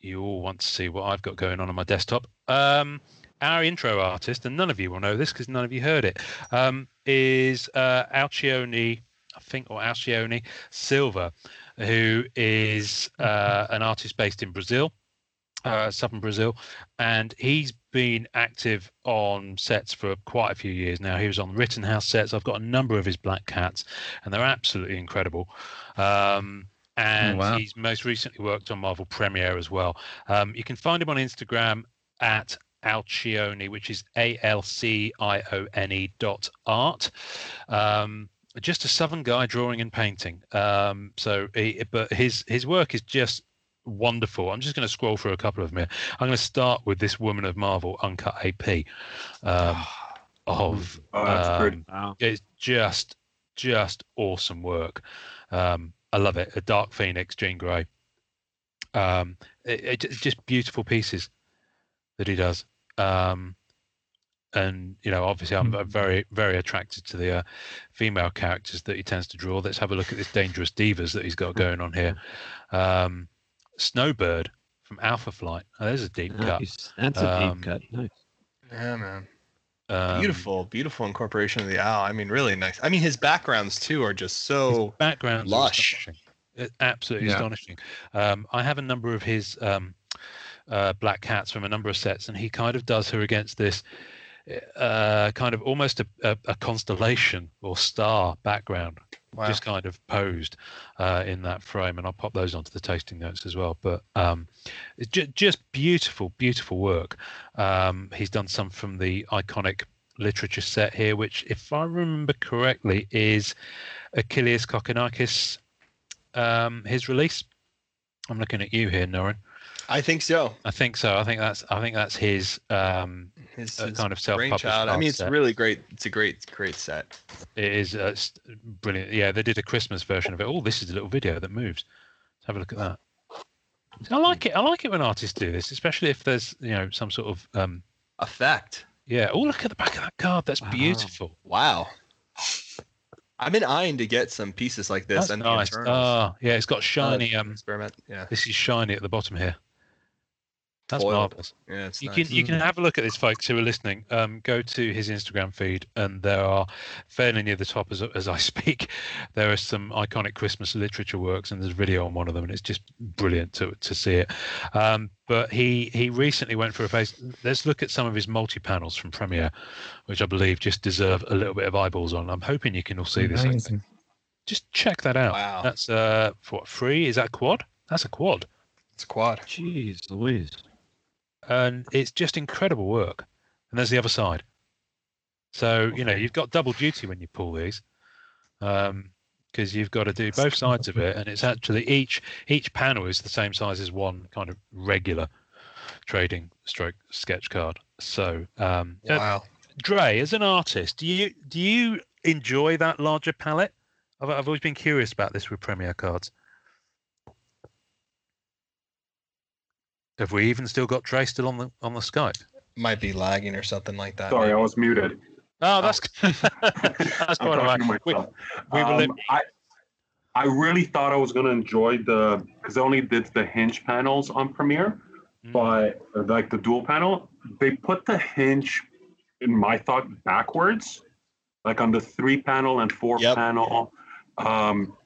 you 0.00 0.22
all 0.22 0.40
want 0.40 0.60
to 0.60 0.66
see 0.66 0.88
what 0.88 1.04
I've 1.04 1.22
got 1.22 1.36
going 1.36 1.60
on 1.60 1.68
on 1.68 1.74
my 1.74 1.84
desktop. 1.84 2.26
Um, 2.48 3.00
our 3.40 3.64
intro 3.64 4.00
artist, 4.00 4.46
and 4.46 4.56
none 4.56 4.70
of 4.70 4.80
you 4.80 4.90
will 4.90 5.00
know 5.00 5.16
this 5.16 5.32
because 5.32 5.48
none 5.48 5.64
of 5.64 5.72
you 5.72 5.82
heard 5.82 6.04
it, 6.04 6.18
um, 6.52 6.88
is 7.04 7.68
uh, 7.74 8.04
Alcione, 8.14 9.02
I 9.36 9.40
think, 9.40 9.66
or 9.70 9.82
Alcione 9.82 10.42
Silva, 10.70 11.32
who 11.78 12.24
is 12.36 13.10
uh, 13.18 13.66
an 13.70 13.82
artist 13.82 14.16
based 14.16 14.42
in 14.42 14.50
Brazil, 14.50 14.92
uh, 15.64 15.90
southern 15.90 16.20
Brazil, 16.20 16.56
and 16.98 17.34
he's 17.38 17.72
been 17.92 18.28
active 18.34 18.90
on 19.04 19.56
sets 19.56 19.94
for 19.94 20.14
quite 20.24 20.52
a 20.52 20.54
few 20.54 20.72
years 20.72 21.00
now. 21.00 21.16
He 21.16 21.26
was 21.26 21.38
on 21.38 21.54
Rittenhouse 21.54 22.06
sets. 22.06 22.34
I've 22.34 22.44
got 22.44 22.60
a 22.60 22.64
number 22.64 22.98
of 22.98 23.04
his 23.04 23.16
Black 23.16 23.46
Cats, 23.46 23.84
and 24.24 24.32
they're 24.32 24.42
absolutely 24.42 24.98
incredible. 24.98 25.48
Um, 25.96 26.66
and 26.96 27.38
wow. 27.38 27.56
he's 27.56 27.76
most 27.76 28.04
recently 28.04 28.44
worked 28.44 28.70
on 28.70 28.78
Marvel 28.78 29.06
Premiere 29.06 29.58
as 29.58 29.70
well. 29.70 29.96
Um, 30.28 30.54
you 30.54 30.62
can 30.62 30.76
find 30.76 31.02
him 31.02 31.08
on 31.08 31.16
Instagram 31.16 31.84
at 32.20 32.56
Alcione, 32.84 33.68
which 33.68 33.90
is 33.90 34.04
A 34.16 34.38
L 34.42 34.62
C 34.62 35.12
I 35.18 35.42
O 35.52 35.66
N 35.74 35.92
E 35.92 36.12
dot 36.18 36.48
art. 36.66 37.10
Um, 37.68 38.28
just 38.60 38.84
a 38.84 38.88
southern 38.88 39.22
guy 39.22 39.46
drawing 39.46 39.80
and 39.80 39.92
painting. 39.92 40.42
Um, 40.52 41.12
so, 41.16 41.48
he, 41.54 41.82
but 41.90 42.12
his 42.12 42.44
his 42.46 42.66
work 42.66 42.94
is 42.94 43.02
just 43.02 43.42
wonderful. 43.84 44.50
I'm 44.50 44.60
just 44.60 44.74
going 44.74 44.86
to 44.86 44.92
scroll 44.92 45.16
through 45.16 45.32
a 45.32 45.36
couple 45.36 45.62
of 45.62 45.70
them 45.70 45.78
here. 45.78 45.88
I'm 46.12 46.28
going 46.28 46.30
to 46.32 46.36
start 46.36 46.82
with 46.84 46.98
this 46.98 47.20
Woman 47.20 47.44
of 47.44 47.56
Marvel 47.56 47.98
Uncut 48.02 48.34
AP 48.44 48.84
um, 49.42 49.84
of 50.46 51.00
Oh, 51.12 51.24
that's 51.24 51.48
um. 51.48 51.84
Wow. 51.88 52.16
it's 52.20 52.42
just 52.56 53.16
just 53.56 54.04
awesome 54.16 54.62
work. 54.62 55.02
Um, 55.50 55.92
I 56.12 56.18
love 56.18 56.36
it. 56.36 56.52
A 56.56 56.60
Dark 56.60 56.92
Phoenix, 56.92 57.34
Jean 57.34 57.58
Grey. 57.58 57.86
Um, 58.94 59.36
it, 59.64 60.04
it, 60.04 60.10
just 60.10 60.44
beautiful 60.46 60.84
pieces 60.84 61.28
that 62.18 62.28
he 62.28 62.36
does. 62.36 62.64
Um, 62.98 63.56
and 64.54 64.96
you 65.02 65.10
know, 65.10 65.24
obviously, 65.24 65.56
I'm 65.56 65.72
Mhm. 65.72 65.86
very 65.86 66.24
very 66.32 66.56
attracted 66.56 67.04
to 67.06 67.16
the 67.16 67.38
uh, 67.38 67.42
female 67.92 68.30
characters 68.30 68.82
that 68.82 68.96
he 68.96 69.02
tends 69.02 69.26
to 69.28 69.36
draw. 69.36 69.58
Let's 69.58 69.78
have 69.78 69.92
a 69.92 69.96
look 69.96 70.10
at 70.12 70.18
this 70.18 70.30
Dangerous 70.32 70.70
Divas 70.70 71.12
that 71.12 71.24
he's 71.24 71.34
got 71.34 71.54
going 71.54 71.80
on 71.80 71.92
here. 71.92 72.16
Um, 72.72 73.28
Snowbird 73.78 74.50
from 74.82 74.98
Alpha 75.02 75.32
Flight. 75.32 75.64
Oh, 75.80 75.86
there's 75.86 76.02
a 76.02 76.08
deep 76.08 76.36
cut. 76.36 76.60
Nice. 76.60 76.92
That's 76.96 77.20
a 77.22 77.26
Um, 77.26 77.60
deep 77.60 77.64
cut. 77.64 77.82
Nice. 77.90 78.08
Yeah, 78.72 78.96
man. 78.96 79.28
Um, 79.90 80.18
Beautiful, 80.18 80.64
beautiful 80.64 81.04
incorporation 81.06 81.60
of 81.62 81.68
the 81.68 81.78
owl. 81.78 82.04
I 82.04 82.12
mean, 82.12 82.28
really 82.28 82.56
nice. 82.56 82.80
I 82.82 82.88
mean, 82.88 83.02
his 83.02 83.16
backgrounds 83.16 83.78
too 83.78 84.02
are 84.02 84.14
just 84.14 84.44
so. 84.44 84.94
backgrounds 84.98 85.50
lush. 85.50 86.08
astonishing. 86.08 86.70
Absolutely 86.80 87.28
Yeah. 87.28 87.34
astonishing. 87.34 87.78
Um, 88.14 88.46
I 88.52 88.62
have 88.62 88.78
a 88.78 88.82
number 88.82 89.12
of 89.14 89.22
his 89.22 89.58
um, 89.60 89.94
uh, 90.68 90.92
black 90.94 91.20
cats 91.20 91.50
from 91.50 91.64
a 91.64 91.68
number 91.68 91.90
of 91.90 91.96
sets, 91.96 92.28
and 92.28 92.36
he 92.36 92.48
kind 92.48 92.76
of 92.76 92.86
does 92.86 93.10
her 93.10 93.20
against 93.20 93.58
this 93.58 93.82
uh, 94.76 95.30
kind 95.32 95.54
of 95.54 95.62
almost 95.62 96.00
a, 96.00 96.06
a, 96.22 96.36
a 96.46 96.54
constellation 96.56 97.50
or 97.62 97.76
star 97.76 98.36
background, 98.42 98.98
Wow. 99.34 99.48
just 99.48 99.62
kind 99.62 99.84
of 99.84 100.04
posed 100.06 100.56
uh, 101.00 101.24
in 101.26 101.42
that 101.42 101.60
frame. 101.60 101.98
And 101.98 102.06
I'll 102.06 102.12
pop 102.12 102.34
those 102.34 102.54
onto 102.54 102.70
the 102.70 102.78
tasting 102.78 103.18
notes 103.18 103.44
as 103.46 103.56
well. 103.56 103.76
But 103.82 104.02
um, 104.14 104.46
it's 104.96 105.10
ju- 105.10 105.26
just 105.26 105.58
beautiful, 105.72 106.32
beautiful 106.38 106.78
work. 106.78 107.16
Um, 107.56 108.10
he's 108.14 108.30
done 108.30 108.46
some 108.46 108.70
from 108.70 108.96
the 108.98 109.26
iconic 109.32 109.82
literature 110.20 110.60
set 110.60 110.94
here, 110.94 111.16
which, 111.16 111.44
if 111.48 111.72
I 111.72 111.82
remember 111.82 112.34
correctly, 112.38 113.08
is 113.10 113.56
Achilles 114.12 114.66
Kokonakis, 114.66 115.58
um, 116.34 116.84
his 116.84 117.08
release. 117.08 117.42
I'm 118.30 118.38
looking 118.38 118.62
at 118.62 118.72
you 118.72 118.88
here, 118.88 119.06
Norrin. 119.06 119.36
I 119.88 120.00
think 120.00 120.22
so. 120.22 120.54
I 120.64 120.70
think 120.70 120.96
so. 120.96 121.16
I 121.16 121.24
think 121.24 121.40
that's 121.40 121.64
I 121.68 121.80
think 121.80 121.94
that's 121.94 122.16
his 122.16 122.60
um, 122.70 123.32
His, 123.56 123.78
uh, 123.78 123.86
his 123.86 123.98
kind 123.98 124.12
of 124.12 124.18
self-published. 124.18 124.64
I 124.64 124.96
mean, 124.96 125.08
it's 125.08 125.18
set. 125.18 125.30
really 125.30 125.52
great. 125.52 125.80
It's 125.90 126.06
a 126.06 126.10
great, 126.10 126.44
great 126.50 126.74
set. 126.74 127.18
It 127.56 127.72
is 127.72 127.94
uh, 127.94 128.14
brilliant. 128.82 129.12
Yeah, 129.12 129.32
they 129.32 129.42
did 129.42 129.58
a 129.58 129.62
Christmas 129.62 130.02
version 130.02 130.34
of 130.34 130.40
it. 130.40 130.44
Oh, 130.44 130.60
this 130.60 130.82
is 130.82 130.90
a 130.90 130.94
little 130.94 131.08
video 131.08 131.38
that 131.38 131.50
moves. 131.50 131.84
Let's 132.40 132.46
have 132.46 132.56
a 132.56 132.58
look 132.58 132.72
at 132.72 132.78
that. 132.78 132.98
I 134.10 134.16
like 134.16 134.46
it. 134.46 134.56
I 134.56 134.60
like 134.60 134.84
it 134.84 134.90
when 134.90 135.00
artists 135.00 135.38
do 135.38 135.52
this, 135.52 135.70
especially 135.70 136.10
if 136.10 136.24
there's 136.24 136.54
you 136.60 136.72
know 136.72 136.90
some 136.90 137.10
sort 137.10 137.28
of 137.28 137.48
um, 137.54 137.82
Effect. 138.18 138.86
yeah. 139.06 139.30
Oh, 139.32 139.40
look 139.40 139.64
at 139.64 139.68
the 139.70 139.76
back 139.76 139.94
of 139.96 140.02
that 140.02 140.16
card. 140.18 140.46
That's 140.46 140.60
Wow. 140.62 140.70
beautiful. 140.70 141.36
Wow. 141.44 141.86
I've 143.38 143.52
been 143.52 143.64
eyeing 143.64 143.98
to 143.98 144.06
get 144.06 144.30
some 144.30 144.52
pieces 144.52 144.90
like 144.90 145.06
this 145.06 145.28
That's 145.28 145.30
and 145.30 145.42
nice. 145.42 145.70
Ah, 145.86 146.34
yeah, 146.40 146.54
it's 146.54 146.66
got 146.66 146.82
shiny. 146.82 147.34
Um, 147.34 147.52
experiment. 147.52 147.92
Yeah. 148.08 148.26
this 148.30 148.46
is 148.46 148.54
shiny 148.54 148.94
at 148.94 149.02
the 149.02 149.08
bottom 149.08 149.36
here. 149.36 149.56
That's 150.88 151.02
Foiled. 151.02 151.14
marvelous. 151.14 151.54
Yeah. 151.66 151.86
It's 151.86 152.02
you 152.02 152.08
nice. 152.10 152.28
can 152.28 152.36
you 152.36 152.44
can 152.44 152.60
have 152.60 152.76
a 152.76 152.80
look 152.82 152.98
at 152.98 153.04
this, 153.04 153.16
folks 153.16 153.46
who 153.46 153.56
are 153.56 153.62
listening. 153.62 154.04
Um, 154.10 154.40
go 154.42 154.60
to 154.60 154.92
his 154.92 155.08
Instagram 155.08 155.54
feed, 155.54 155.86
and 155.96 156.20
there 156.20 156.44
are 156.44 156.66
fairly 157.08 157.42
near 157.42 157.56
the 157.56 157.64
top 157.64 157.90
as 157.90 158.02
as 158.02 158.28
I 158.28 158.36
speak. 158.52 158.90
There 159.32 159.50
are 159.50 159.56
some 159.56 159.90
iconic 159.90 160.34
Christmas 160.34 160.74
literature 160.74 161.18
works, 161.18 161.50
and 161.50 161.62
there's 161.62 161.72
a 161.72 161.76
video 161.76 162.04
on 162.04 162.12
one 162.12 162.28
of 162.28 162.34
them, 162.34 162.44
and 162.44 162.52
it's 162.52 162.60
just 162.60 162.82
brilliant 163.00 163.54
to 163.54 163.74
to 163.80 163.94
see 163.94 164.16
it. 164.16 164.30
Um, 164.74 165.10
but 165.26 165.50
he 165.50 165.90
he 165.94 166.10
recently 166.10 166.54
went 166.54 166.74
for 166.74 166.84
a 166.84 166.88
face. 166.88 167.14
Let's 167.42 167.64
look 167.64 167.82
at 167.82 167.90
some 167.90 168.06
of 168.06 168.14
his 168.14 168.28
multi 168.28 168.60
panels 168.60 168.94
from 168.94 169.10
Premiere, 169.10 169.50
which 170.04 170.20
I 170.20 170.26
believe 170.26 170.60
just 170.60 170.82
deserve 170.82 171.24
a 171.28 171.34
little 171.34 171.54
bit 171.54 171.66
of 171.66 171.74
eyeballs 171.74 172.12
on. 172.12 172.28
I'm 172.28 172.42
hoping 172.42 172.74
you 172.74 172.82
can 172.82 172.98
all 172.98 173.06
see 173.06 173.26
this. 173.26 173.70
Just 174.46 174.70
check 174.72 175.00
that 175.00 175.16
out. 175.16 175.32
Wow. 175.32 175.62
That's 175.62 175.88
uh 175.88 176.32
for 176.42 176.58
what 176.58 176.68
free? 176.68 177.06
Is 177.06 177.16
that 177.16 177.32
quad? 177.32 177.64
That's 177.88 178.04
a 178.04 178.10
quad. 178.10 178.46
It's 178.92 179.04
a 179.04 179.06
quad. 179.06 179.40
Jeez 179.40 180.10
Louise. 180.10 180.50
And 181.48 181.86
it's 181.92 182.10
just 182.10 182.36
incredible 182.36 182.86
work. 182.86 183.24
And 183.70 183.78
there's 183.78 183.90
the 183.90 183.98
other 183.98 184.08
side. 184.08 184.42
So 185.52 185.92
you 185.94 186.04
know 186.04 186.14
you've 186.14 186.32
got 186.32 186.50
double 186.50 186.72
duty 186.72 187.06
when 187.06 187.20
you 187.20 187.28
pull 187.28 187.52
these, 187.52 187.82
because 188.60 189.74
you've 189.74 189.90
got 189.90 190.04
to 190.04 190.12
do 190.12 190.32
both 190.32 190.54
sides 190.54 190.88
of 190.88 190.96
it, 190.98 191.16
and 191.16 191.28
it's 191.28 191.44
actually 191.44 191.88
each 191.88 192.22
each 192.48 192.72
panel 192.72 193.06
is 193.06 193.22
the 193.22 193.28
same 193.28 193.54
size 193.54 193.80
as 193.80 193.92
one 193.92 194.26
kind 194.32 194.50
of 194.50 194.56
regular 194.72 195.28
trading 196.06 196.50
stroke 196.64 196.94
sketch 197.10 197.50
card. 197.50 197.78
So 198.00 198.46
um, 198.58 198.98
uh, 199.08 199.16
Wow. 199.16 199.42
Dre, 199.82 200.18
as 200.20 200.32
an 200.32 200.42
artist, 200.42 200.98
do 200.98 201.06
you 201.06 201.34
do 201.48 201.60
you 201.60 202.00
enjoy 202.24 202.76
that 202.78 203.00
larger 203.00 203.32
palette? 203.32 203.72
I've 204.20 204.30
I've 204.30 204.48
always 204.48 204.60
been 204.60 204.74
curious 204.74 205.12
about 205.12 205.32
this 205.32 205.50
with 205.50 205.60
Premiere 205.60 205.94
cards. 205.94 206.30
Have 210.18 210.32
we 210.32 210.44
even 210.46 210.66
still 210.66 210.86
got 210.86 211.02
Dre 211.02 211.24
still 211.24 211.48
on 211.48 211.58
the 211.58 211.70
on 211.82 211.94
the 211.94 212.00
Skype? 212.00 212.42
might 212.76 213.00
be 213.00 213.12
lagging 213.12 213.54
or 213.54 213.62
something 213.62 213.96
like 213.96 214.16
that. 214.16 214.30
Sorry, 214.30 214.50
I 214.52 214.56
was 214.56 214.76
muted. 214.76 215.20
Oh, 215.62 215.80
that's 215.80 216.00
that's 216.20 216.50
I'm 216.52 217.36
quite 217.38 217.58
all 217.58 217.64
right. 217.64 217.80
talking 217.80 217.98
We, 218.04 218.12
myself. 218.14 218.34
we 218.72 218.82
were 218.82 218.96
li- 218.96 219.04
Um, 219.04 219.16
I 219.30 219.40
I 220.34 220.44
really 220.46 220.82
thought 220.84 221.12
I 221.12 221.16
was 221.16 221.32
gonna 221.32 221.50
enjoy 221.50 221.98
the 221.98 222.44
because 222.60 222.76
I 222.76 222.80
only 222.80 223.00
did 223.00 223.26
the 223.34 223.44
hinge 223.44 223.84
panels 223.84 224.30
on 224.30 224.52
Premiere, 224.52 225.00
Mm. 225.46 225.52
but 225.52 226.26
like 226.26 226.48
the 226.50 226.56
dual 226.58 226.82
panel, 226.82 227.28
they 227.60 227.72
put 227.72 228.06
the 228.06 228.16
hinge 228.16 228.82
in 229.42 229.54
my 229.54 229.76
thought 229.76 230.06
backwards, 230.24 231.02
like 231.66 231.80
on 231.82 231.90
the 231.90 232.00
three 232.00 232.40
panel 232.40 232.80
and 232.80 232.90
four 232.90 233.18
Yep. 233.20 233.34
panel. 233.36 233.92
Um, 234.38 234.96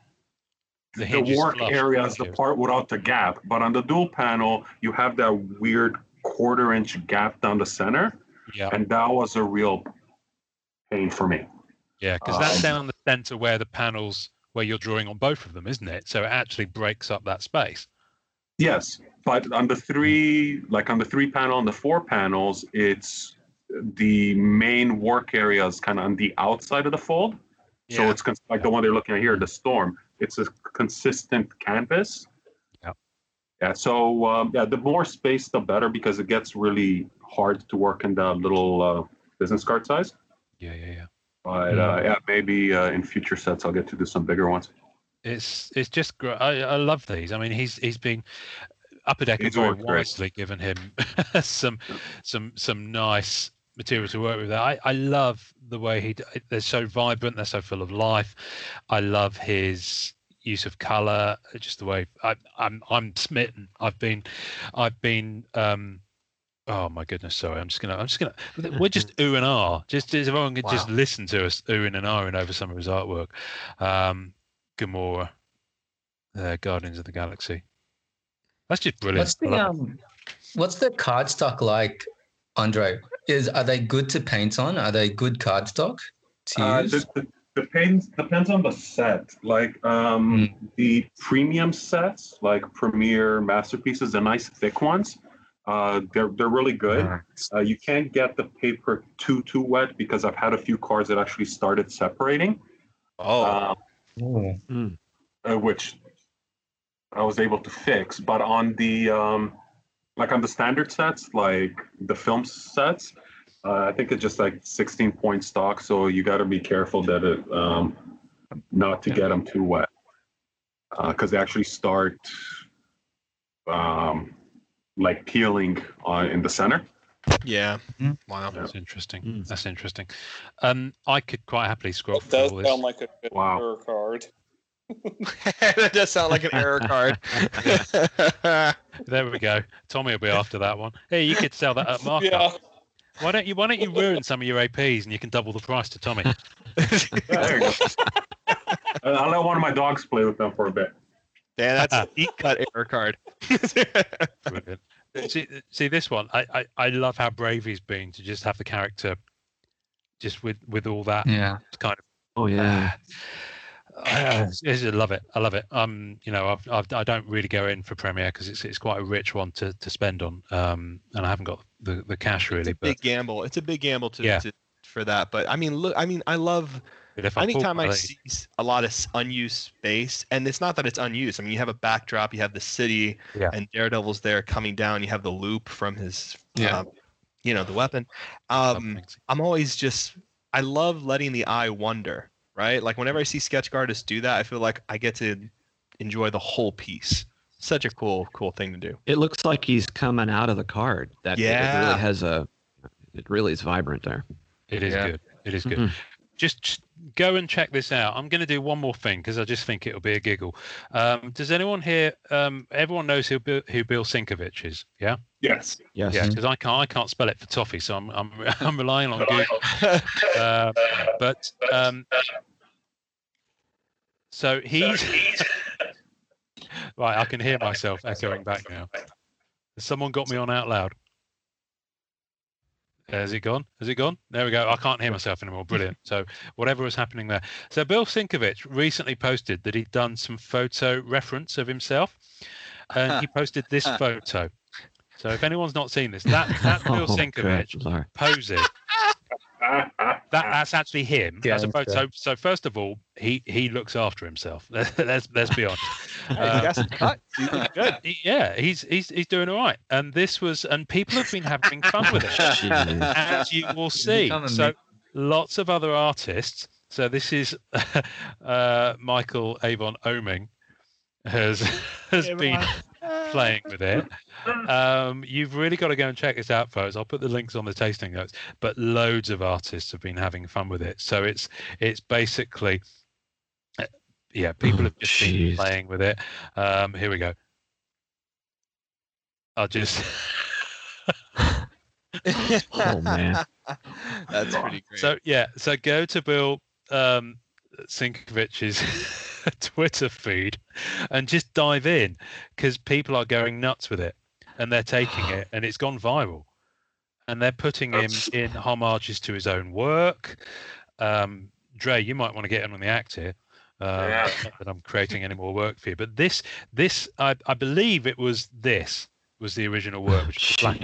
The 0.94 1.04
the, 1.04 1.36
work 1.36 1.60
area 1.60 2.04
is 2.04 2.16
the 2.16 2.26
part 2.26 2.58
without 2.58 2.88
the 2.88 2.98
gap, 2.98 3.40
but 3.44 3.62
on 3.62 3.72
the 3.72 3.82
dual 3.82 4.08
panel, 4.08 4.64
you 4.80 4.90
have 4.92 5.16
that 5.16 5.32
weird 5.60 5.96
quarter 6.22 6.72
inch 6.72 7.06
gap 7.06 7.40
down 7.40 7.58
the 7.58 7.66
center, 7.66 8.18
yeah, 8.54 8.70
and 8.72 8.88
that 8.88 9.08
was 9.10 9.36
a 9.36 9.42
real 9.42 9.84
pain 10.90 11.10
for 11.10 11.28
me. 11.28 11.46
yeah, 12.00 12.14
because 12.14 12.38
that's 12.38 12.56
um, 12.56 12.62
down 12.62 12.86
the 12.86 12.94
center 13.06 13.36
where 13.36 13.58
the 13.58 13.66
panels 13.66 14.30
where 14.54 14.64
you're 14.64 14.78
drawing 14.78 15.06
on 15.06 15.18
both 15.18 15.44
of 15.46 15.52
them, 15.52 15.66
isn't 15.66 15.88
it? 15.88 16.08
So 16.08 16.22
it 16.22 16.26
actually 16.26 16.64
breaks 16.64 17.10
up 17.10 17.24
that 17.24 17.42
space. 17.42 17.86
Yes, 18.56 18.98
but 19.24 19.52
on 19.52 19.68
the 19.68 19.76
three, 19.76 20.62
like 20.68 20.90
on 20.90 20.98
the 20.98 21.04
three 21.04 21.30
panel 21.30 21.58
and 21.58 21.68
the 21.68 21.72
four 21.72 22.00
panels, 22.00 22.64
it's 22.72 23.36
the 23.94 24.34
main 24.34 25.00
work 25.00 25.34
area 25.34 25.64
is 25.66 25.78
kind 25.78 25.98
of 25.98 26.06
on 26.06 26.16
the 26.16 26.34
outside 26.38 26.86
of 26.86 26.92
the 26.92 26.98
fold. 26.98 27.36
So 27.90 28.10
it's 28.10 28.22
like 28.50 28.62
the 28.62 28.68
one 28.68 28.82
they're 28.82 28.92
looking 28.92 29.14
at 29.14 29.20
here, 29.22 29.38
the 29.38 29.46
storm. 29.46 29.96
It's 30.20 30.38
a 30.38 30.46
consistent 30.72 31.58
canvas. 31.60 32.26
Yeah. 32.82 32.92
Yeah. 33.62 33.72
So 33.72 34.26
um, 34.26 34.50
yeah, 34.54 34.64
the 34.64 34.76
more 34.76 35.04
space, 35.04 35.48
the 35.48 35.60
better 35.60 35.88
because 35.88 36.18
it 36.18 36.26
gets 36.26 36.56
really 36.56 37.08
hard 37.22 37.68
to 37.68 37.76
work 37.76 38.04
in 38.04 38.14
the 38.14 38.34
little 38.34 38.82
uh, 38.82 39.02
business 39.38 39.64
card 39.64 39.86
size. 39.86 40.14
Yeah, 40.58 40.74
yeah, 40.74 40.92
yeah. 40.92 41.06
But 41.44 41.78
uh, 41.78 42.00
yeah, 42.02 42.16
maybe 42.26 42.74
uh, 42.74 42.90
in 42.90 43.02
future 43.02 43.36
sets 43.36 43.64
I'll 43.64 43.72
get 43.72 43.86
to 43.88 43.96
do 43.96 44.04
some 44.04 44.24
bigger 44.24 44.50
ones. 44.50 44.70
It's 45.24 45.72
it's 45.74 45.88
just 45.88 46.18
great. 46.18 46.36
I, 46.40 46.60
I 46.60 46.76
love 46.76 47.06
these. 47.06 47.32
I 47.32 47.38
mean, 47.38 47.52
he's 47.52 47.76
he's 47.76 47.98
been 47.98 48.22
Upper 49.08 49.24
Deck 49.24 49.42
has 49.42 49.54
very 49.54 49.74
wisely 49.74 50.30
given 50.30 50.58
him 50.58 50.76
some 51.42 51.78
some 52.22 52.52
some 52.56 52.92
nice 52.92 53.50
material 53.78 54.08
to 54.08 54.20
work 54.20 54.36
with. 54.36 54.52
I 54.52 54.78
I 54.84 54.92
love 54.92 55.54
the 55.68 55.78
way 55.78 56.00
he 56.00 56.14
they're 56.50 56.60
so 56.60 56.84
vibrant. 56.86 57.36
They're 57.36 57.44
so 57.46 57.62
full 57.62 57.80
of 57.80 57.90
life. 57.90 58.34
I 58.90 59.00
love 59.00 59.36
his 59.38 60.12
use 60.42 60.66
of 60.66 60.78
color. 60.78 61.36
Just 61.58 61.78
the 61.78 61.86
way 61.86 62.06
I, 62.22 62.34
I'm 62.58 62.82
I'm 62.90 63.16
smitten. 63.16 63.68
I've 63.80 63.98
been 63.98 64.24
I've 64.74 65.00
been. 65.00 65.46
um 65.54 66.00
Oh 66.70 66.90
my 66.90 67.06
goodness! 67.06 67.34
Sorry, 67.34 67.58
I'm 67.58 67.68
just 67.68 67.80
gonna. 67.80 67.96
I'm 67.96 68.06
just 68.06 68.20
gonna. 68.20 68.34
We're 68.78 68.88
just 68.90 69.18
ooh 69.18 69.36
and 69.36 69.44
ah. 69.46 69.82
Just 69.88 70.12
if 70.12 70.28
everyone 70.28 70.54
could 70.54 70.68
just 70.68 70.90
listen 70.90 71.24
to 71.28 71.46
us 71.46 71.62
oohing 71.62 71.96
and 71.96 72.04
ahhing 72.04 72.34
over 72.34 72.52
some 72.52 72.70
of 72.70 72.76
his 72.76 72.88
artwork. 72.88 73.28
Um, 73.78 74.34
Gamora, 74.76 75.30
uh, 76.36 76.58
Guardians 76.60 76.98
of 76.98 77.04
the 77.04 77.12
Galaxy. 77.12 77.62
That's 78.68 78.82
just 78.82 79.00
brilliant. 79.00 79.20
What's 79.20 79.36
the 79.36 79.48
um, 79.54 79.98
what's 80.56 80.74
the 80.74 80.90
card 80.90 81.30
stock 81.30 81.62
like, 81.62 82.04
Andre? 82.56 83.00
Is 83.28 83.46
are 83.50 83.62
they 83.62 83.78
good 83.78 84.08
to 84.10 84.20
paint 84.20 84.58
on? 84.58 84.78
Are 84.78 84.90
they 84.90 85.10
good 85.10 85.38
cardstock 85.38 85.98
to 86.46 86.62
Uh, 86.62 86.80
use? 86.80 86.92
the, 86.92 87.06
the, 87.14 87.26
depends 87.60 88.06
depends 88.08 88.48
on 88.48 88.62
the 88.62 88.70
set. 88.70 89.34
Like 89.42 89.84
um, 89.84 90.54
the 90.76 91.06
premium 91.18 91.72
sets, 91.72 92.38
like 92.40 92.62
Premier 92.72 93.40
masterpieces, 93.42 94.12
the 94.12 94.20
nice 94.22 94.48
thick 94.48 94.80
ones, 94.80 95.18
uh, 95.66 96.00
they're 96.14 96.28
they're 96.28 96.48
really 96.48 96.72
good. 96.72 97.06
Uh, 97.54 97.60
you 97.60 97.76
can't 97.76 98.10
get 98.12 98.34
the 98.36 98.44
paper 98.44 99.04
too 99.18 99.42
too 99.42 99.60
wet 99.60 99.98
because 99.98 100.24
I've 100.24 100.36
had 100.36 100.54
a 100.54 100.58
few 100.58 100.78
cards 100.78 101.08
that 101.10 101.18
actually 101.18 101.44
started 101.44 101.92
separating, 101.92 102.58
Oh, 103.18 103.74
Oh. 104.22 104.56
uh, 105.44 105.58
which 105.58 105.96
I 107.12 107.22
was 107.22 107.38
able 107.38 107.58
to 107.60 107.70
fix. 107.70 108.18
But 108.20 108.40
on 108.40 108.74
the 108.76 109.10
um, 109.10 109.52
like 110.18 110.32
on 110.32 110.40
the 110.40 110.48
standard 110.48 110.90
sets, 110.92 111.32
like 111.32 111.74
the 112.00 112.14
film 112.14 112.44
sets, 112.44 113.14
uh, 113.64 113.84
I 113.88 113.92
think 113.92 114.12
it's 114.12 114.20
just 114.20 114.38
like 114.38 114.58
16 114.62 115.12
point 115.12 115.44
stock. 115.44 115.80
So 115.80 116.08
you 116.08 116.22
got 116.22 116.38
to 116.38 116.44
be 116.44 116.60
careful 116.60 117.02
that 117.04 117.24
it 117.24 117.50
um, 117.52 117.96
not 118.72 119.02
to 119.04 119.10
get 119.10 119.28
them 119.28 119.44
too 119.44 119.62
wet 119.62 119.88
because 121.08 121.30
they 121.30 121.38
actually 121.38 121.64
start 121.64 122.18
um, 123.68 124.34
like 124.96 125.24
peeling 125.24 125.80
on 126.04 126.26
in 126.26 126.42
the 126.42 126.48
center. 126.48 126.84
yeah. 127.44 127.78
Mm. 128.00 128.18
Wow. 128.28 128.50
That's 128.50 128.74
interesting. 128.74 129.22
Mm. 129.22 129.46
That's 129.46 129.66
interesting. 129.66 130.06
Um, 130.62 130.92
I 131.06 131.20
could 131.20 131.44
quite 131.46 131.68
happily 131.68 131.92
scroll 131.92 132.18
It 132.18 132.24
through 132.24 132.30
does 132.30 132.52
this. 132.52 132.66
sound 132.66 132.82
like 132.82 133.00
a 133.00 133.08
good 133.22 133.32
Wow. 133.32 133.78
card. 133.84 134.26
That 135.60 135.90
does 135.92 136.10
sound 136.10 136.30
like 136.30 136.44
an 136.44 136.50
error 136.54 136.80
card. 136.80 137.18
There 139.06 139.30
we 139.30 139.38
go. 139.38 139.60
Tommy 139.88 140.10
will 140.10 140.18
be 140.18 140.28
after 140.28 140.58
that 140.58 140.76
one. 140.76 140.90
Hey, 141.08 141.22
you 141.22 141.36
could 141.36 141.54
sell 141.54 141.72
that 141.74 141.88
at 141.88 142.04
markup. 142.04 142.32
Yeah. 142.32 142.50
Why 143.20 143.30
don't 143.30 143.46
you? 143.46 143.54
Why 143.54 143.68
don't 143.68 143.80
you 143.80 143.92
ruin 143.92 144.24
some 144.24 144.40
of 144.42 144.46
your 144.48 144.58
APs 144.58 145.04
and 145.04 145.12
you 145.12 145.20
can 145.20 145.30
double 145.30 145.52
the 145.52 145.60
price 145.60 145.88
to 145.90 146.00
Tommy? 146.00 146.24
There 146.76 147.60
you 147.60 147.60
go. 147.60 147.72
I'll 149.04 149.30
let 149.30 149.44
one 149.44 149.56
of 149.56 149.60
my 149.60 149.70
dogs 149.70 150.04
play 150.04 150.24
with 150.24 150.36
them 150.38 150.52
for 150.52 150.66
a 150.66 150.72
bit. 150.72 150.92
yeah, 151.58 151.74
that's 151.74 151.94
ah. 151.94 152.02
a 152.02 152.08
deep 152.16 152.30
cut 152.38 152.58
error 152.74 152.84
card. 152.84 153.16
See, 155.28 155.46
see 155.70 155.88
this 155.88 156.10
one. 156.10 156.28
I, 156.32 156.44
I, 156.54 156.66
I 156.76 156.88
love 156.90 157.16
how 157.16 157.30
brave 157.30 157.64
he's 157.64 157.80
been 157.80 158.12
to 158.12 158.22
just 158.22 158.44
have 158.44 158.58
the 158.58 158.64
character, 158.64 159.16
just 160.20 160.42
with 160.42 160.56
with 160.68 160.86
all 160.86 161.04
that 161.04 161.26
Yeah. 161.26 161.58
kind 161.78 161.94
of. 161.98 162.04
Oh 162.36 162.46
yeah. 162.46 162.90
Ah. 162.92 162.98
I, 164.04 164.46
I 164.66 164.90
love 164.90 165.12
it. 165.12 165.22
I 165.34 165.38
love 165.38 165.54
it. 165.54 165.64
Um, 165.70 166.18
you 166.22 166.32
know, 166.32 166.48
I've, 166.48 166.68
I've 166.70 166.92
I 166.92 167.04
don't 167.04 167.26
really 167.26 167.48
go 167.48 167.68
in 167.68 167.82
for 167.82 167.94
Premiere 167.94 168.28
because 168.32 168.48
it's 168.48 168.64
it's 168.64 168.78
quite 168.78 168.98
a 168.98 169.04
rich 169.04 169.34
one 169.34 169.52
to, 169.52 169.72
to 169.72 169.90
spend 169.90 170.22
on. 170.22 170.42
Um, 170.50 171.00
and 171.14 171.26
I 171.26 171.28
haven't 171.28 171.44
got 171.44 171.64
the, 171.80 172.04
the 172.06 172.16
cash 172.16 172.50
really. 172.50 172.60
it's 172.60 172.68
a 172.70 172.74
But, 172.74 172.88
big 172.88 173.00
gamble. 173.00 173.44
It's 173.44 173.56
a 173.56 173.62
big 173.62 173.80
gamble 173.80 174.10
to, 174.10 174.22
Yeah. 174.22 174.38
to 174.40 174.52
for 174.84 175.04
that. 175.04 175.30
But 175.30 175.48
I 175.48 175.56
mean, 175.56 175.74
look. 175.76 175.94
I 175.96 176.06
mean, 176.06 176.22
I 176.26 176.36
love 176.36 176.80
I 177.36 177.42
anytime 177.42 177.80
I 177.80 177.90
see 177.90 178.16
a 178.58 178.62
lot 178.62 178.84
of 178.84 179.06
unused 179.14 179.56
space, 179.56 180.24
and 180.30 180.46
it's 180.46 180.60
not 180.60 180.76
that 180.76 180.86
it's 180.86 180.98
unused. 180.98 181.40
I 181.40 181.42
mean, 181.42 181.52
you 181.52 181.58
have 181.58 181.68
a 181.68 181.74
backdrop, 181.74 182.32
you 182.32 182.40
have 182.40 182.52
the 182.52 182.60
city, 182.60 183.18
Yeah. 183.34 183.50
and 183.52 183.68
Daredevil's 183.72 184.20
there 184.20 184.42
coming 184.42 184.74
down. 184.74 185.02
You 185.02 185.08
have 185.08 185.22
the 185.22 185.30
loop 185.30 185.68
from 185.68 185.96
his, 185.96 186.36
Yeah. 186.54 186.78
um, 186.78 186.88
you 187.42 187.54
know, 187.54 187.64
the 187.64 187.72
weapon. 187.72 188.06
Um, 188.50 189.00
I'm 189.28 189.40
always 189.40 189.74
just, 189.74 190.16
I 190.52 190.60
love 190.60 191.04
letting 191.04 191.32
the 191.32 191.44
eye 191.46 191.70
wander, 191.70 192.30
right? 192.58 192.82
Like 192.82 192.98
whenever 192.98 193.18
I 193.18 193.22
see 193.22 193.38
sketch 193.38 193.72
artists 193.72 194.02
do 194.02 194.20
that, 194.20 194.36
I 194.36 194.42
feel 194.42 194.58
like 194.58 194.82
I 194.88 194.98
get 194.98 195.14
to 195.16 195.36
enjoy 196.00 196.28
the 196.30 196.38
whole 196.38 196.72
piece. 196.72 197.24
Such 197.60 197.84
a 197.84 197.90
cool, 197.90 198.28
cool 198.34 198.50
thing 198.52 198.72
to 198.72 198.78
do. 198.78 198.98
It 199.06 199.16
looks 199.18 199.44
like 199.44 199.64
he's 199.64 199.86
coming 199.86 200.28
out 200.28 200.50
of 200.50 200.56
the 200.56 200.64
card. 200.64 201.10
That 201.24 201.38
it 201.38 201.42
Yeah. 201.44 201.88
really 201.88 202.00
has 202.00 202.22
a. 202.22 202.46
It 203.14 203.28
really 203.30 203.52
is 203.52 203.62
vibrant 203.62 204.02
there. 204.02 204.24
It 204.68 204.82
is 204.82 204.92
Yeah. 204.94 205.10
good. 205.12 205.20
It 205.44 205.54
is 205.54 205.64
good. 205.64 205.78
Mhm. 205.78 205.90
Just, 206.36 206.62
just 206.62 206.82
go 207.16 207.34
and 207.34 207.48
check 207.48 207.72
this 207.72 207.90
out. 207.90 208.14
I'm 208.16 208.28
going 208.28 208.40
to 208.40 208.46
do 208.46 208.60
one 208.60 208.78
more 208.78 208.94
thing 208.94 209.18
because 209.18 209.38
I 209.38 209.44
just 209.44 209.64
think 209.64 209.88
it'll 209.88 210.00
be 210.00 210.12
a 210.12 210.20
giggle. 210.20 210.54
Um, 210.92 211.32
does 211.32 211.50
anyone 211.50 211.82
here? 211.82 212.12
Um, 212.30 212.68
everyone 212.70 213.08
knows 213.08 213.26
who 213.26 213.40
Bill, 213.40 213.60
who 213.68 213.82
Bill 213.82 214.04
Sienkiewicz 214.04 214.64
is? 214.64 214.84
Yeah. 215.00 215.16
Yes. 215.40 215.78
Yes. 215.94 216.14
Yeah. 216.14 216.28
Because 216.28 216.44
I 216.44 216.54
can't 216.54 216.76
I 216.76 216.86
can't 216.86 217.10
spell 217.10 217.28
it 217.28 217.40
for 217.40 217.46
toffee, 217.46 217.80
so 217.80 217.96
I'm 217.96 218.10
I'm, 218.10 218.30
I'm 218.60 218.76
relying 218.78 219.12
on 219.12 219.20
Google. 219.20 219.60
Uh, 220.38 220.72
but 221.18 221.50
um, 221.72 222.06
so 224.38 224.60
he's 224.64 225.04
right. 226.96 227.18
I 227.18 227.24
can 227.24 227.40
hear 227.40 227.58
myself 227.58 228.04
echoing 228.04 228.44
back 228.44 228.70
now. 228.70 228.88
Has 229.74 229.84
someone 229.84 230.12
got 230.12 230.30
me 230.30 230.36
on 230.36 230.48
out 230.48 230.68
loud? 230.68 230.92
Has 233.08 233.32
it 233.32 233.40
gone? 233.40 233.64
Has 233.80 233.88
it 233.88 233.96
gone? 233.96 234.16
There 234.30 234.44
we 234.44 234.52
go. 234.52 234.70
I 234.70 234.76
can't 234.76 235.02
hear 235.02 235.10
myself 235.10 235.42
anymore. 235.42 235.64
Brilliant. 235.64 235.96
So 236.04 236.24
whatever 236.54 236.84
was 236.84 236.94
happening 236.94 237.26
there. 237.26 237.40
So 237.70 237.84
Bill 237.84 238.06
Sienkiewicz 238.06 238.64
recently 238.68 239.16
posted 239.16 239.60
that 239.64 239.74
he'd 239.74 239.90
done 239.90 240.16
some 240.16 240.38
photo 240.38 241.00
reference 241.00 241.58
of 241.58 241.66
himself, 241.66 242.16
and 242.94 243.20
he 243.20 243.26
posted 243.26 243.64
this 243.70 243.88
photo. 243.98 244.48
So 245.16 245.30
if 245.30 245.42
anyone's 245.42 245.74
not 245.74 245.90
seen 245.90 246.12
this, 246.12 246.22
that 246.22 246.48
that 246.62 246.84
Bill 246.84 247.06
Oh, 247.08 247.16
Sienkiewicz 247.16 247.72
good 247.72 247.84
Lord. 247.84 248.06
Posing 250.30 250.50
that 250.50 250.52
that's 250.52 250.74
actually 250.74 251.04
him 251.04 251.40
Yeah, 251.44 251.54
as 251.54 251.64
opposed. 251.64 251.90
So 251.90 252.06
so 252.12 252.36
first 252.36 252.66
of 252.66 252.76
all, 252.76 252.98
he 253.16 253.42
he 253.46 253.68
looks 253.68 253.96
after 253.96 254.24
himself. 254.24 254.66
let's 254.70 255.28
let's 255.34 255.54
be 255.54 255.64
honest. 255.64 255.82
Hey, 256.28 256.34
Uh, 256.36 256.56
you 256.56 256.62
got 256.62 256.74
some 256.74 256.88
cut. 256.88 257.20
He's 257.36 257.52
looking 257.52 257.68
good. 257.74 257.96
He- 258.02 258.18
yeah, 258.24 258.54
he's 258.58 258.82
he's 258.82 259.08
he's 259.08 259.26
doing 259.26 259.48
all 259.48 259.56
right. 259.56 259.78
And 259.90 260.12
this 260.12 260.40
was 260.40 260.64
and 260.64 260.88
people 260.88 261.14
have 261.16 261.30
been 261.30 261.42
having 261.44 261.82
fun 261.82 262.06
with 262.12 262.24
it, 262.24 262.30
Jeez. 262.30 263.12
as 263.16 263.52
you 263.52 263.66
will 263.76 263.90
see. 263.90 264.28
So 264.46 264.68
me. 264.68 264.74
lots 265.14 265.58
of 265.58 265.70
other 265.70 265.92
artists. 265.92 266.68
So 266.90 267.08
this 267.08 267.32
is 267.32 267.56
uh, 268.44 268.94
Michael 268.98 269.58
Avon 269.62 269.96
Oeming 270.04 270.48
has 271.26 271.60
has 272.10 272.28
been 272.30 272.60
playing 273.30 273.62
with 273.66 273.82
it. 273.82 274.06
Um, 274.68 275.24
you've 275.26 275.56
really 275.56 275.76
got 275.76 275.88
to 275.88 275.96
go 275.96 276.08
and 276.08 276.16
check 276.16 276.36
this 276.36 276.50
out, 276.50 276.70
folks. 276.70 276.96
I'll 276.96 277.04
put 277.04 277.20
the 277.20 277.28
links 277.28 277.54
on 277.54 277.64
the 277.64 277.74
tasting 277.74 278.12
notes. 278.12 278.32
But 278.60 278.76
loads 278.78 279.30
of 279.30 279.42
artists 279.42 279.92
have 279.92 280.00
been 280.00 280.16
having 280.16 280.46
fun 280.46 280.68
with 280.68 280.82
it. 280.82 281.00
So 281.00 281.24
it's 281.24 281.48
it's 281.80 282.00
basically, 282.00 282.80
uh, 283.78 283.86
yeah, 284.32 284.52
people 284.52 284.80
Oh, 284.80 284.84
have 284.84 284.98
just 284.98 285.20
been 285.20 285.56
playing 285.56 285.86
with 285.88 286.02
it. 286.02 286.18
Um, 286.56 286.94
here 286.94 287.10
we 287.10 287.18
go. 287.18 287.32
I'll 289.56 289.68
just. 289.68 290.04
Oh, 292.72 293.00
man. 293.02 293.44
That's 294.30 294.56
pretty 294.56 294.82
great. 294.88 294.98
So 294.98 295.18
yeah, 295.24 295.46
so 295.56 295.76
go 295.76 296.04
to 296.06 296.22
Bill 296.22 296.58
um, 296.90 297.36
Sienkiewicz's 297.88 298.80
Twitter 299.60 300.08
feed 300.08 300.58
and 301.10 301.28
just 301.28 301.52
dive 301.54 301.86
in 301.86 302.16
because 302.54 302.78
people 302.78 303.16
are 303.16 303.24
going 303.24 303.60
nuts 303.60 303.90
with 303.90 304.00
it 304.00 304.14
and 304.58 304.72
they're 304.72 304.82
taking 304.82 305.24
it 305.30 305.48
and 305.52 305.64
it's 305.64 305.76
gone 305.76 305.98
viral 305.98 306.44
and 307.28 307.40
they're 307.40 307.52
putting 307.52 307.92
him 307.92 308.10
in 308.32 308.50
homages 308.50 309.20
to 309.20 309.34
his 309.34 309.46
own 309.46 309.70
work. 309.70 310.36
Um, 310.98 311.50
Dre, 311.76 312.02
you 312.02 312.14
might 312.14 312.34
want 312.34 312.44
to 312.44 312.48
get 312.48 312.64
in 312.64 312.72
on 312.72 312.80
the 312.80 312.86
act 312.86 313.14
here. 313.14 313.34
Uh, 313.80 314.06
Yeah. 314.08 314.30
Not 314.44 314.58
that 314.58 314.68
I'm 314.68 314.80
creating 314.80 315.22
any 315.22 315.34
more 315.34 315.54
work 315.54 315.78
for 315.78 315.90
you, 315.90 315.96
but 315.96 316.16
this, 316.16 316.42
this, 316.72 317.08
I, 317.18 317.36
I 317.46 317.54
believe 317.54 318.06
it 318.06 318.18
was 318.18 318.48
this 318.60 319.08
was 319.40 319.54
the 319.54 319.68
original 319.68 320.02
work, 320.02 320.26
which 320.26 320.50
is 320.50 320.56
the 320.56 320.62
Black 320.62 320.80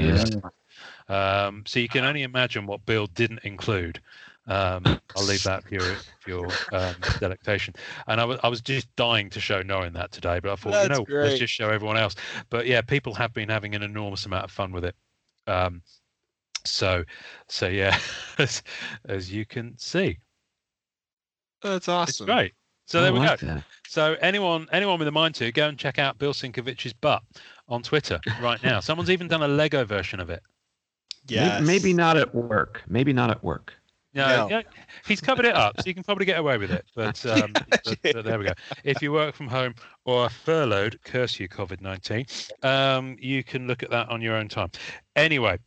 Um, 1.09 1.65
so 1.67 1.81
you 1.81 1.89
can 1.89 2.05
only 2.05 2.23
imagine 2.23 2.67
what 2.67 2.87
Bill 2.87 3.07
didn't 3.07 3.41
include. 3.43 4.01
Um, 4.47 4.83
I'll 5.17 5.25
leave 5.25 5.43
that 5.45 5.65
for 5.65 5.75
your, 5.75 5.97
for 6.21 6.31
your 6.31 6.49
um, 6.73 6.95
delectation. 7.19 7.75
And 8.09 8.21
I 8.21 8.25
was, 8.25 8.39
I 8.43 8.49
was 8.49 8.61
just 8.61 8.95
dying 8.97 9.31
to 9.31 9.41
show 9.41 9.63
Norrin 9.63 9.95
that 9.95 10.13
today, 10.13 10.39
but 10.41 10.53
I 10.53 10.57
thought, 10.57 10.83
you 10.83 10.89
That's 10.89 10.99
know, 10.99 11.07
let's 11.09 11.39
just 11.39 11.55
show 11.55 11.71
everyone 11.71 11.97
else. 11.97 12.15
But 12.51 12.67
yeah, 12.67 12.83
people 12.83 13.15
have 13.15 13.33
been 13.33 13.49
having 13.49 13.75
an 13.75 13.83
enormous 13.83 14.27
amount 14.27 14.45
of 14.45 14.51
fun 14.51 14.73
with 14.73 14.85
it. 14.85 14.95
Um, 15.47 15.81
so, 16.65 17.05
so 17.49 17.69
yeah, 17.69 17.99
as, 18.39 18.63
as 19.09 19.33
you 19.33 19.47
can 19.47 19.77
see, 19.79 20.19
That's 21.63 21.77
it's 21.77 21.89
awesome. 21.89 22.27
great. 22.27 22.53
So 22.87 23.01
I 23.01 23.05
there 23.05 23.13
we 23.15 23.21
go. 23.21 23.37
that. 23.37 23.65
So 23.89 24.17
anyone 24.21 24.67
anyone 24.73 24.99
with 24.99 25.09
a 25.09 25.13
mind 25.13 25.35
to 25.37 25.51
go 25.53 25.69
and 25.69 25.79
check 25.79 25.99
out 25.99 26.19
Bill 26.19 26.35
Sienkiewicz's 26.35 26.93
butt 26.93 27.23
on 27.67 27.83
Twitter 27.83 28.21
right 28.43 28.63
now. 28.63 28.81
Someone's 28.81 29.09
even 29.11 29.27
done 29.27 29.43
a 29.43 29.49
Lego 29.49 29.85
version 29.87 30.21
of 30.21 30.29
it. 30.29 30.43
May- 31.31 31.37
Yes. 31.37 31.63
Maybe 31.67 31.95
not 31.95 32.19
at 32.19 32.35
work. 32.35 32.83
Maybe 32.87 33.15
not 33.15 33.31
at 33.31 33.43
work. 33.43 33.73
No, 34.15 34.27
No. 34.29 34.49
yeah, 34.49 34.63
he's 35.07 35.21
covered 35.21 35.45
it 35.45 35.55
up, 35.55 35.75
so 35.79 35.85
you 35.87 35.95
can 35.95 36.05
probably 36.05 36.25
get 36.25 36.39
away 36.39 36.57
with 36.57 36.71
it. 36.71 36.85
But, 36.95 37.25
um, 37.27 37.53
but, 37.53 37.99
but 38.03 38.25
there 38.25 38.39
we 38.39 38.47
go. 38.47 38.53
If 38.85 39.03
you 39.03 39.13
work 39.13 39.35
from 39.35 39.49
home 39.49 39.75
or 40.05 40.25
are 40.25 40.31
furloughed, 40.31 40.99
curse 41.05 41.39
you, 41.41 41.49
COVID 41.49 41.81
nineteen, 41.81 42.27
um, 42.63 43.17
you 43.19 43.43
can 43.43 43.67
look 43.67 43.83
at 43.83 43.91
that 43.91 44.09
on 44.09 44.21
your 44.23 44.37
own 44.37 44.49
time. 44.49 44.71
Anyway, 45.17 45.59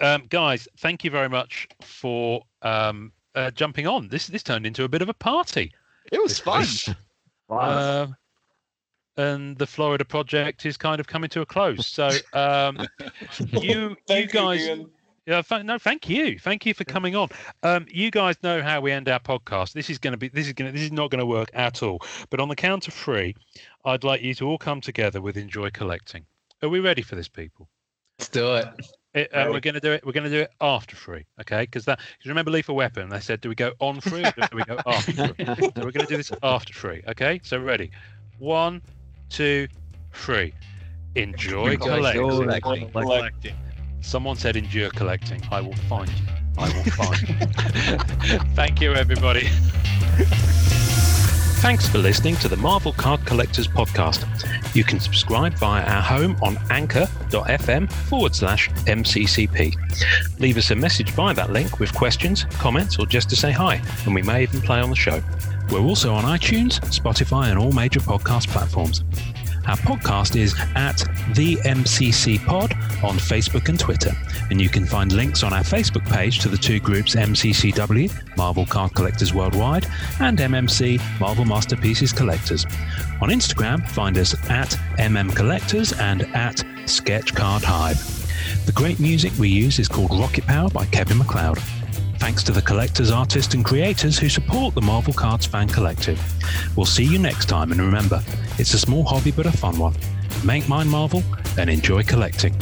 um, 0.00 0.24
guys, 0.28 0.68
thank 0.78 1.04
you 1.04 1.10
very 1.10 1.28
much 1.28 1.68
for 1.80 2.42
um, 2.62 3.12
uh, 3.34 3.50
jumping 3.50 3.86
on. 3.86 4.08
This 4.08 4.26
this 4.28 4.42
turned 4.42 4.66
into 4.66 4.84
a 4.84 4.88
bit 4.88 5.02
of 5.02 5.08
a 5.08 5.14
party. 5.14 5.72
It 6.12 6.22
was 6.22 6.38
fun. 6.38 6.64
week. 6.86 6.96
Um, 7.50 8.16
and 9.16 9.56
the 9.56 9.66
Florida 9.66 10.04
project 10.04 10.66
is 10.66 10.76
kind 10.76 11.00
of 11.00 11.06
coming 11.06 11.30
to 11.30 11.40
a 11.40 11.46
close. 11.46 11.86
So 11.86 12.10
um, 12.32 12.86
you 13.50 13.96
you 14.08 14.26
guys. 14.26 14.66
Ian. 14.66 14.90
Yeah, 15.26 15.42
th- 15.42 15.64
no, 15.64 15.76
thank 15.76 16.08
you, 16.08 16.38
thank 16.38 16.64
you 16.64 16.72
for 16.72 16.84
coming 16.84 17.16
on. 17.16 17.28
Um, 17.64 17.86
you 17.90 18.12
guys 18.12 18.36
know 18.44 18.62
how 18.62 18.80
we 18.80 18.92
end 18.92 19.08
our 19.08 19.18
podcast. 19.18 19.72
This 19.72 19.90
is 19.90 19.98
going 19.98 20.12
to 20.12 20.16
be, 20.16 20.28
this 20.28 20.46
is 20.46 20.52
going, 20.52 20.70
to 20.70 20.72
this 20.72 20.86
is 20.86 20.92
not 20.92 21.10
going 21.10 21.18
to 21.18 21.26
work 21.26 21.50
at 21.52 21.82
all. 21.82 21.98
But 22.30 22.38
on 22.38 22.48
the 22.48 22.54
count 22.54 22.86
of 22.86 22.94
three, 22.94 23.34
I'd 23.84 24.04
like 24.04 24.22
you 24.22 24.34
to 24.34 24.46
all 24.46 24.58
come 24.58 24.80
together 24.80 25.20
with 25.20 25.36
enjoy 25.36 25.70
collecting. 25.70 26.24
Are 26.62 26.68
we 26.68 26.78
ready 26.78 27.02
for 27.02 27.16
this, 27.16 27.26
people? 27.26 27.68
Let's 28.20 28.28
do 28.28 28.54
it. 28.54 28.68
It, 29.14 29.34
uh, 29.34 29.48
we're 29.50 29.60
going 29.60 29.74
to 29.74 29.80
do 29.80 29.92
it. 29.92 30.06
We're 30.06 30.12
going 30.12 30.24
to 30.24 30.30
do 30.30 30.42
it 30.42 30.50
after 30.60 30.94
three, 30.94 31.26
okay? 31.40 31.62
Because 31.62 31.86
that, 31.86 31.98
because 31.98 32.28
remember 32.28 32.52
Lethal 32.52 32.76
Weapon? 32.76 33.08
They 33.08 33.18
said, 33.18 33.40
do 33.40 33.48
we 33.48 33.56
go 33.56 33.72
on 33.80 34.00
three 34.00 34.24
or 34.24 34.32
do 34.32 34.56
we 34.56 34.62
go 34.62 34.78
after 34.86 35.10
three? 35.10 35.34
So 35.44 35.72
we're 35.76 35.90
going 35.90 36.06
to 36.06 36.06
do 36.06 36.18
this 36.18 36.30
after 36.44 36.72
three, 36.72 37.02
okay? 37.08 37.40
So 37.42 37.58
ready? 37.58 37.90
One, 38.38 38.80
two, 39.28 39.66
three. 40.12 40.54
Enjoy 41.16 41.72
Enjoy 41.72 41.76
collecting. 41.76 42.28
collecting. 42.28 42.90
Collecting. 42.90 43.56
Someone 44.00 44.36
said 44.36 44.56
endure 44.56 44.90
collecting. 44.90 45.42
I 45.50 45.60
will 45.60 45.74
find 45.88 46.08
you. 46.08 46.26
I 46.58 46.68
will 46.68 46.84
find 46.92 47.28
you. 47.28 48.38
Thank 48.54 48.80
you, 48.80 48.94
everybody. 48.94 49.48
Thanks 51.60 51.88
for 51.88 51.98
listening 51.98 52.36
to 52.36 52.48
the 52.48 52.56
Marvel 52.56 52.92
Card 52.92 53.24
Collectors 53.26 53.66
Podcast. 53.66 54.24
You 54.76 54.84
can 54.84 55.00
subscribe 55.00 55.54
via 55.54 55.82
our 55.84 56.02
home 56.02 56.36
on 56.42 56.58
anchor.fm 56.70 57.90
forward 57.90 58.34
slash 58.34 58.68
MCCP. 58.70 59.74
Leave 60.38 60.58
us 60.58 60.70
a 60.70 60.76
message 60.76 61.10
via 61.10 61.34
that 61.34 61.50
link 61.50 61.80
with 61.80 61.92
questions, 61.94 62.44
comments, 62.50 62.98
or 62.98 63.06
just 63.06 63.28
to 63.30 63.36
say 63.36 63.50
hi, 63.50 63.82
and 64.04 64.14
we 64.14 64.22
may 64.22 64.42
even 64.42 64.60
play 64.60 64.80
on 64.80 64.90
the 64.90 64.96
show. 64.96 65.20
We're 65.70 65.80
also 65.80 66.12
on 66.12 66.24
iTunes, 66.24 66.78
Spotify, 66.96 67.48
and 67.48 67.58
all 67.58 67.72
major 67.72 68.00
podcast 68.00 68.48
platforms. 68.48 69.02
Our 69.66 69.76
podcast 69.78 70.36
is 70.36 70.54
at 70.76 70.98
the 71.34 71.56
MCC 71.56 72.44
Pod 72.46 72.72
on 73.02 73.16
Facebook 73.16 73.68
and 73.68 73.78
Twitter, 73.78 74.12
and 74.50 74.60
you 74.60 74.68
can 74.68 74.86
find 74.86 75.10
links 75.10 75.42
on 75.42 75.52
our 75.52 75.64
Facebook 75.64 76.08
page 76.08 76.38
to 76.40 76.48
the 76.48 76.56
two 76.56 76.78
groups 76.78 77.16
MCCW, 77.16 78.36
Marvel 78.36 78.64
Card 78.64 78.94
Collectors 78.94 79.34
Worldwide, 79.34 79.86
and 80.20 80.38
MMC, 80.38 81.00
Marvel 81.18 81.44
Masterpieces 81.44 82.12
Collectors. 82.12 82.64
On 83.20 83.28
Instagram, 83.28 83.84
find 83.88 84.16
us 84.18 84.34
at 84.48 84.70
MM 84.98 85.34
Collectors 85.34 85.92
and 85.94 86.22
at 86.36 86.62
Sketch 86.84 87.34
Card 87.34 87.64
Hive. 87.64 87.98
The 88.66 88.72
great 88.72 89.00
music 89.00 89.32
we 89.36 89.48
use 89.48 89.80
is 89.80 89.88
called 89.88 90.16
Rocket 90.16 90.46
Power 90.46 90.70
by 90.70 90.86
Kevin 90.86 91.18
MacLeod. 91.18 91.58
Thanks 92.18 92.42
to 92.44 92.52
the 92.52 92.62
collectors, 92.62 93.10
artists, 93.10 93.54
and 93.54 93.64
creators 93.64 94.18
who 94.18 94.28
support 94.28 94.74
the 94.74 94.80
Marvel 94.80 95.12
Cards 95.12 95.46
Fan 95.46 95.68
Collective. 95.68 96.20
We'll 96.76 96.86
see 96.86 97.04
you 97.04 97.18
next 97.18 97.46
time, 97.46 97.72
and 97.72 97.80
remember, 97.80 98.22
it's 98.58 98.74
a 98.74 98.78
small 98.78 99.04
hobby 99.04 99.30
but 99.30 99.46
a 99.46 99.52
fun 99.52 99.78
one. 99.78 99.94
Make 100.44 100.68
mine 100.68 100.88
Marvel 100.88 101.22
and 101.58 101.70
enjoy 101.70 102.02
collecting. 102.02 102.54